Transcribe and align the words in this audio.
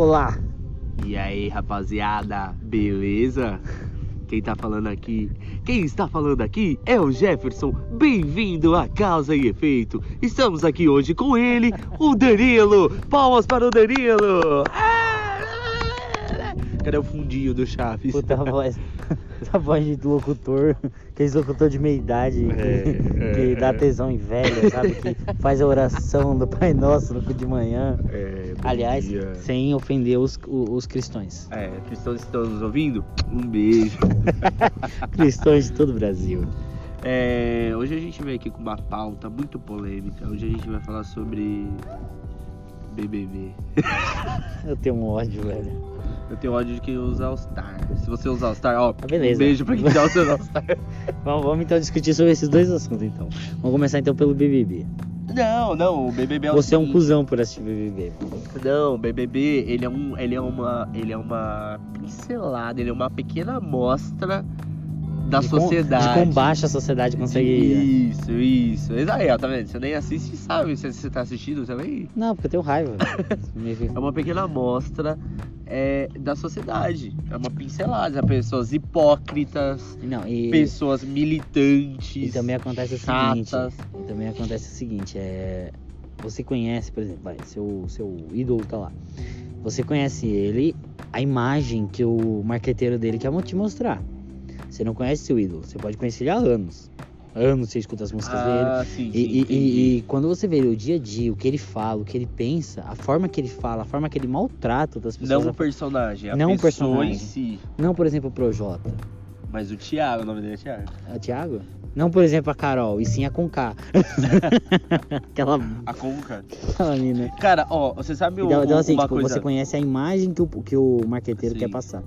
Olá! 0.00 0.34
E 1.04 1.14
aí, 1.14 1.50
rapaziada, 1.50 2.54
beleza? 2.62 3.60
Quem 4.28 4.40
tá 4.40 4.54
falando 4.56 4.86
aqui? 4.86 5.30
Quem 5.62 5.84
está 5.84 6.08
falando 6.08 6.40
aqui 6.40 6.80
é 6.86 6.98
o 6.98 7.12
Jefferson. 7.12 7.72
Bem-vindo 7.98 8.74
a 8.74 8.88
Causa 8.88 9.36
e 9.36 9.48
Efeito. 9.48 10.02
Estamos 10.22 10.64
aqui 10.64 10.88
hoje 10.88 11.12
com 11.12 11.36
ele, 11.36 11.70
o 11.98 12.14
Danilo. 12.14 12.88
Palmas 13.10 13.44
para 13.44 13.66
o 13.66 13.70
Danilo. 13.70 14.64
Cadê 16.82 16.96
o 16.96 17.02
fundinho 17.02 17.52
do 17.52 17.66
Chaves? 17.66 18.12
Puta 18.12 18.36
voz. 18.36 18.78
Essa 19.40 19.58
voz 19.58 19.84
de 19.84 20.06
locutor, 20.06 20.76
aquele 21.10 21.30
locutor 21.30 21.68
de 21.68 21.78
meia 21.78 21.96
idade 21.96 22.44
que, 22.44 22.52
É, 22.52 23.32
que 23.32 23.52
é, 23.52 23.54
dá 23.54 23.68
é. 23.68 23.72
tesão 23.72 24.10
em 24.10 24.16
velha, 24.18 24.68
sabe? 24.70 24.94
Que 24.94 25.16
faz 25.40 25.60
a 25.60 25.66
oração 25.66 26.36
do 26.36 26.46
Pai 26.46 26.74
Nosso 26.74 27.14
no 27.14 27.20
de 27.20 27.46
manhã. 27.46 27.98
É, 28.10 28.54
Aliás, 28.62 29.06
dia. 29.06 29.34
sem 29.36 29.74
ofender 29.74 30.18
os, 30.18 30.38
os 30.46 30.86
cristãos. 30.86 31.48
É, 31.50 31.70
cristãos 31.86 32.20
estão 32.20 32.44
nos 32.44 32.62
ouvindo? 32.62 33.04
Um 33.32 33.46
beijo. 33.46 33.98
Cristãos 35.12 35.66
de 35.66 35.72
todo 35.72 35.90
o 35.90 35.94
Brasil. 35.94 36.46
É, 37.02 37.72
hoje 37.76 37.94
a 37.94 38.00
gente 38.00 38.22
veio 38.22 38.36
aqui 38.36 38.50
com 38.50 38.60
uma 38.60 38.76
pauta 38.76 39.30
muito 39.30 39.58
polêmica. 39.58 40.26
Hoje 40.28 40.46
a 40.46 40.50
gente 40.50 40.68
vai 40.68 40.80
falar 40.80 41.04
sobre 41.04 41.66
BBB. 42.92 43.52
Eu 44.66 44.76
tenho 44.76 44.96
um 44.96 45.06
ódio, 45.06 45.42
velho. 45.42 45.89
Eu 46.30 46.36
tenho 46.36 46.52
ódio 46.52 46.74
de 46.76 46.80
quem 46.80 46.96
usa 46.96 47.26
All-Star. 47.26 47.76
Se 47.96 48.08
você 48.08 48.28
usar 48.28 48.48
All-Star, 48.48 48.76
ó, 48.80 48.90
Ah, 48.90 49.06
beleza. 49.08 49.34
um 49.34 49.38
beijo 49.38 49.64
pra 49.64 49.76
quem 49.76 49.84
tá 49.90 50.04
usando 50.04 50.30
All-Star. 50.30 50.64
Vamos, 51.24 51.44
vamos 51.44 51.64
então 51.64 51.78
discutir 51.78 52.14
sobre 52.14 52.32
esses 52.32 52.48
dois 52.48 52.70
assuntos, 52.70 53.02
então. 53.02 53.28
Vamos 53.56 53.72
começar 53.72 53.98
então 53.98 54.14
pelo 54.14 54.32
BBB. 54.34 54.86
Não, 55.34 55.76
não, 55.76 56.08
o 56.08 56.12
BBB 56.12 56.48
é 56.48 56.52
o 56.52 56.54
Você 56.54 56.74
é 56.74 56.78
um 56.78 56.90
cuzão 56.90 57.24
por 57.24 57.40
assistir 57.40 57.60
BBB. 57.62 58.12
Não, 58.64 58.94
o 58.94 58.98
BBB, 58.98 59.64
ele 59.68 59.84
é 59.84 59.88
um, 59.88 60.16
ele 60.18 60.34
é 60.34 60.40
uma, 60.40 60.88
ele 60.94 61.12
é 61.12 61.16
uma 61.16 61.78
pincelada, 61.98 62.80
ele 62.80 62.90
é 62.90 62.92
uma 62.92 63.08
pequena 63.10 63.56
amostra 63.56 64.44
da 65.30 65.40
De 65.40 65.48
com- 65.48 65.60
sociedade. 65.60 66.08
De 66.08 66.14
quão 66.14 66.30
baixa 66.30 66.66
a 66.66 66.68
sociedade 66.68 67.16
consegue. 67.16 67.48
Isso, 68.10 68.32
isso. 68.32 68.94
Isso 68.94 69.12
aí, 69.12 69.30
ó, 69.30 69.38
tá 69.38 69.46
vendo? 69.46 69.66
Você 69.66 69.78
nem 69.78 69.94
assiste 69.94 70.34
e 70.34 70.36
sabe 70.36 70.76
se 70.76 70.92
você 70.92 71.08
tá 71.08 71.20
assistindo 71.22 71.64
também. 71.64 72.08
Não, 72.16 72.34
porque 72.34 72.48
eu 72.48 72.50
tenho 72.50 72.62
raiva. 72.62 72.96
É 73.94 73.98
uma 73.98 74.12
pequena 74.12 74.42
amostra 74.42 75.18
é, 75.66 76.08
da 76.18 76.34
sociedade. 76.34 77.14
É 77.30 77.36
uma 77.36 77.50
pincelada. 77.50 78.22
Pessoas 78.22 78.72
hipócritas, 78.72 79.98
Não, 80.02 80.26
e, 80.26 80.50
pessoas 80.50 81.02
militantes. 81.04 82.28
e 82.28 82.32
também 82.32 82.56
acontece 82.56 82.94
o 82.94 82.98
chatas. 82.98 83.48
seguinte. 83.74 83.76
E 84.02 84.06
também 84.08 84.28
acontece 84.28 84.68
o 84.72 84.74
seguinte, 84.74 85.18
é. 85.18 85.70
Você 86.22 86.42
conhece, 86.42 86.92
por 86.92 87.02
exemplo, 87.02 87.22
vai, 87.22 87.36
seu, 87.46 87.84
seu 87.88 88.16
ídolo 88.32 88.64
tá 88.66 88.76
lá. 88.76 88.92
Você 89.62 89.82
conhece 89.82 90.26
ele, 90.26 90.74
a 91.12 91.20
imagem 91.20 91.86
que 91.86 92.04
o 92.04 92.42
marqueteiro 92.44 92.98
dele 92.98 93.18
quer 93.18 93.30
te 93.42 93.54
mostrar. 93.56 94.02
Você 94.70 94.84
não 94.84 94.94
conhece 94.94 95.24
seu 95.24 95.38
ídolo, 95.38 95.62
você 95.64 95.78
pode 95.78 95.96
conhecer 95.96 96.24
ele 96.24 96.30
há 96.30 96.36
anos. 96.36 96.88
Anos 97.34 97.70
você 97.70 97.78
escuta 97.78 98.02
as 98.04 98.10
músicas 98.12 98.40
dele. 98.42 98.68
Ah, 98.70 98.84
sim, 98.84 99.10
sim, 99.12 99.18
E, 99.18 99.20
e- 99.20 99.38
e- 99.38 99.40
entendi. 99.42 99.96
e 99.98 100.02
quando 100.02 100.26
você 100.28 100.48
vê 100.48 100.60
o 100.66 100.74
dia 100.76 100.96
a 100.96 100.98
dia, 100.98 101.32
o 101.32 101.36
que 101.36 101.46
ele 101.46 101.58
fala, 101.58 102.00
o 102.00 102.04
que 102.04 102.16
ele 102.16 102.26
pensa, 102.26 102.82
a 102.88 102.94
forma 102.96 103.28
que 103.28 103.40
ele 103.40 103.48
fala, 103.48 103.82
a 103.82 103.84
forma 103.84 104.08
que 104.08 104.18
ele 104.18 104.26
maltrata 104.26 104.98
outras 104.98 105.16
pessoas. 105.16 105.44
Não 105.44 105.50
o 105.50 105.54
personagem, 105.54 106.30
a 106.30 106.36
Não 106.36 106.54
o 106.54 106.58
pessoa 106.58 106.70
personagem. 106.98 107.12
em 107.14 107.18
si. 107.18 107.60
não, 107.78 107.94
por 107.94 108.04
exemplo, 108.06 108.30
o 108.30 108.32
Projota. 108.32 108.92
Mas 109.48 109.70
o 109.70 109.76
Thiago, 109.76 110.22
o 110.22 110.26
nome 110.26 110.40
dele 110.40 110.54
é 110.54 110.56
Thiago. 110.56 110.84
É 111.08 111.16
o 111.16 111.18
Thiago? 111.20 111.60
Não, 111.94 112.10
por 112.10 112.22
exemplo, 112.22 112.50
a 112.50 112.54
Carol, 112.54 113.00
e 113.00 113.06
sim 113.06 113.24
a 113.24 113.30
Conká. 113.30 113.74
aquela, 115.32 115.58
A 115.86 115.94
Conca. 115.94 116.44
aquela 116.70 116.96
mina. 116.96 117.28
Cara, 117.40 117.66
ó, 117.70 117.92
você 117.94 118.14
sabe 118.14 118.42
o- 118.42 118.46
Então, 118.46 118.64
então, 118.64 118.78
assim, 118.78 118.92
uma 118.94 119.02
tipo, 119.04 119.14
coisa... 119.14 119.28
você 119.34 119.40
conhece 119.40 119.76
a 119.76 119.78
imagem 119.80 120.32
que 120.32 120.42
o, 120.42 120.46
que 120.46 120.76
o 120.76 121.00
marqueteiro 121.06 121.54
Sim. 121.54 121.58
quer 121.60 121.68
passar. 121.70 122.02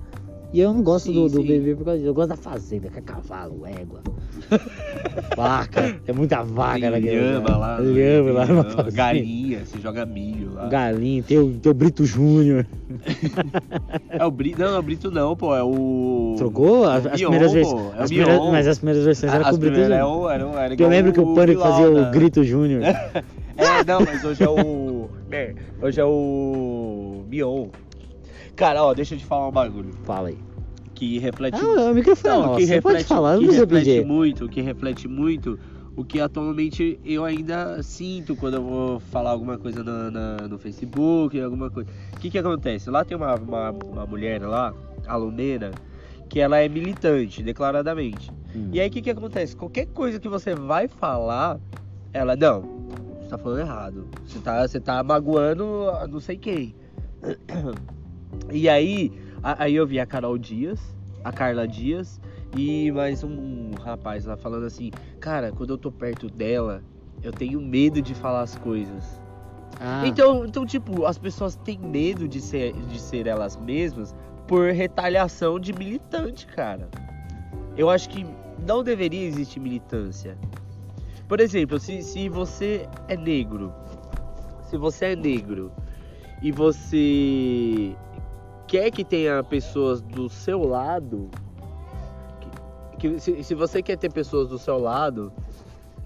E 0.54 0.60
eu 0.60 0.72
não 0.72 0.84
gosto 0.84 1.06
Sim, 1.06 1.14
do, 1.14 1.28
do 1.28 1.36
sim. 1.38 1.48
BBB 1.48 1.74
por 1.74 1.84
causa 1.84 1.98
disso. 1.98 2.08
Eu 2.10 2.14
gosto 2.14 2.28
da 2.28 2.36
fazenda, 2.36 2.88
que 2.88 2.96
é 3.00 3.02
cavalo, 3.02 3.66
égua. 3.66 4.00
Vaca. 5.36 5.98
É 6.06 6.12
muita 6.12 6.44
vaca 6.44 6.90
naquele 6.90 7.20
lhama 7.20 7.56
lá. 7.56 7.78
Lhama 7.80 8.30
lá 8.30 8.44
lhama, 8.44 8.62
na 8.62 8.70
fazenda. 8.70 8.96
Galinha, 8.96 9.64
você 9.66 9.80
joga 9.80 10.06
milho 10.06 10.54
lá. 10.54 10.68
Galinha, 10.68 11.24
tem 11.24 11.38
o, 11.38 11.58
tem 11.58 11.72
o 11.72 11.74
Brito 11.74 12.04
Júnior. 12.04 12.64
É 14.10 14.24
o 14.24 14.30
Brito, 14.30 14.60
não, 14.60 14.76
é 14.76 14.78
o 14.78 14.82
Brito 14.82 15.10
não, 15.10 15.34
pô, 15.34 15.56
é 15.56 15.62
o... 15.62 16.34
Trocou? 16.38 16.84
As, 16.84 17.04
primeiras 17.04 17.52
versões. 17.52 17.94
é 17.96 18.02
as 18.02 18.10
primeiras- 18.10 18.50
mas 18.52 18.68
as 18.68 18.78
primeiras 18.78 19.04
versões 19.04 19.32
eram 19.32 19.44
As 19.44 19.50
com 19.50 19.56
o 19.56 19.58
Brito 19.58 19.74
Júnior. 19.74 20.30
era, 20.30 20.44
era 20.60 20.74
eu 20.78 20.88
lembro 20.88 21.12
que 21.12 21.18
o 21.20 21.34
Pânico 21.34 21.60
fazia 21.60 21.90
o 21.90 21.94
né? 22.02 22.10
Grito 22.12 22.44
Júnior. 22.44 22.82
É, 23.56 23.84
não, 23.84 24.00
mas 24.00 24.24
hoje 24.24 24.42
é 24.42 24.48
o. 24.48 25.08
É, 25.30 25.54
hoje 25.80 26.00
é 26.00 26.04
o. 26.04 27.22
Mion. 27.28 27.68
Cara, 28.56 28.84
ó, 28.84 28.94
deixa 28.94 29.14
eu 29.14 29.18
te 29.18 29.24
falar 29.24 29.48
um 29.48 29.52
bagulho. 29.52 29.90
Fala 30.04 30.28
aí. 30.28 30.38
Que 30.94 31.18
reflete. 31.18 31.58
Ah, 31.60 31.90
o 31.90 31.94
microfone 31.94 32.34
é 32.34 32.36
Não, 32.36 32.46
nosso. 32.46 32.58
que 32.58 32.66
Você 32.66 32.80
pode 32.80 32.94
reflete, 32.94 33.08
falar, 33.08 33.32
não 33.34 33.40
que 33.40 33.50
reflete 33.56 34.04
muito, 34.04 34.48
que 34.48 34.60
reflete 34.60 35.08
muito 35.08 35.58
o 35.96 36.04
que 36.04 36.20
atualmente 36.20 36.98
eu 37.04 37.24
ainda 37.24 37.82
sinto 37.82 38.34
quando 38.36 38.54
eu 38.54 38.62
vou 38.62 39.00
falar 39.00 39.30
alguma 39.30 39.58
coisa 39.58 39.82
na- 39.82 40.10
na- 40.10 40.48
no 40.48 40.58
Facebook, 40.58 41.40
alguma 41.40 41.70
coisa. 41.70 41.88
O 42.16 42.20
que 42.20 42.30
que 42.30 42.38
acontece? 42.38 42.90
Lá 42.90 43.04
tem 43.04 43.16
uma, 43.16 43.34
uma, 43.36 43.70
uma 43.70 44.06
mulher 44.06 44.40
lá, 44.42 44.72
a 45.06 45.16
Lumena, 45.16 45.70
que 46.28 46.38
ela 46.40 46.58
é 46.58 46.68
militante, 46.68 47.42
declaradamente. 47.42 48.30
Hum. 48.54 48.70
E 48.72 48.80
aí 48.80 48.88
o 48.88 48.90
que 48.90 49.02
que 49.02 49.10
acontece? 49.10 49.56
Qualquer 49.56 49.86
coisa 49.86 50.18
que 50.20 50.28
você 50.28 50.54
vai 50.54 50.86
falar, 50.88 51.58
ela, 52.12 52.34
não, 52.36 52.62
você 53.20 53.28
tá 53.30 53.38
falando 53.38 53.58
errado. 53.60 54.06
Você 54.26 54.38
tá, 54.38 54.66
você 54.66 54.80
tá 54.80 55.02
magoando 55.02 55.64
não 56.10 56.20
sei 56.20 56.36
quem. 56.36 56.74
E 58.52 58.68
aí, 58.68 59.12
a- 59.42 59.64
aí 59.64 59.74
eu 59.74 59.86
vi 59.86 59.98
a 60.00 60.06
Carol 60.06 60.36
Dias, 60.38 60.80
a 61.22 61.32
Carla 61.32 61.66
Dias 61.66 62.20
e 62.56 62.90
mais 62.92 63.24
um 63.24 63.70
rapaz 63.80 64.24
lá 64.26 64.36
falando 64.36 64.64
assim, 64.66 64.90
cara, 65.20 65.50
quando 65.52 65.70
eu 65.70 65.78
tô 65.78 65.90
perto 65.90 66.28
dela, 66.28 66.82
eu 67.22 67.32
tenho 67.32 67.60
medo 67.60 68.00
de 68.02 68.14
falar 68.14 68.42
as 68.42 68.54
coisas. 68.56 69.20
Ah, 69.80 70.02
Então, 70.06 70.44
então, 70.44 70.64
tipo, 70.64 71.04
as 71.04 71.18
pessoas 71.18 71.56
têm 71.56 71.78
medo 71.78 72.28
de 72.28 72.40
ser, 72.40 72.72
de 72.74 73.00
ser 73.00 73.26
elas 73.26 73.56
mesmas 73.56 74.14
por 74.46 74.70
retaliação 74.72 75.58
de 75.58 75.72
militante, 75.72 76.46
cara. 76.46 76.88
Eu 77.76 77.90
acho 77.90 78.08
que 78.08 78.24
não 78.64 78.84
deveria 78.84 79.26
existir 79.26 79.58
militância. 79.58 80.36
Por 81.26 81.40
exemplo, 81.40 81.78
se, 81.80 82.02
se 82.02 82.28
você 82.28 82.86
é 83.08 83.16
negro, 83.16 83.72
se 84.68 84.76
você 84.76 85.06
é 85.06 85.16
negro 85.16 85.72
e 86.42 86.52
você 86.52 87.96
quer 88.74 88.90
que 88.90 89.04
tenha 89.04 89.40
pessoas 89.44 90.02
do 90.02 90.28
seu 90.28 90.64
lado, 90.66 91.30
que, 92.98 93.08
que- 93.08 93.20
se, 93.20 93.44
se 93.44 93.54
você 93.54 93.80
quer 93.80 93.96
ter 93.96 94.12
pessoas 94.12 94.48
do 94.48 94.58
seu 94.58 94.78
lado 94.78 95.32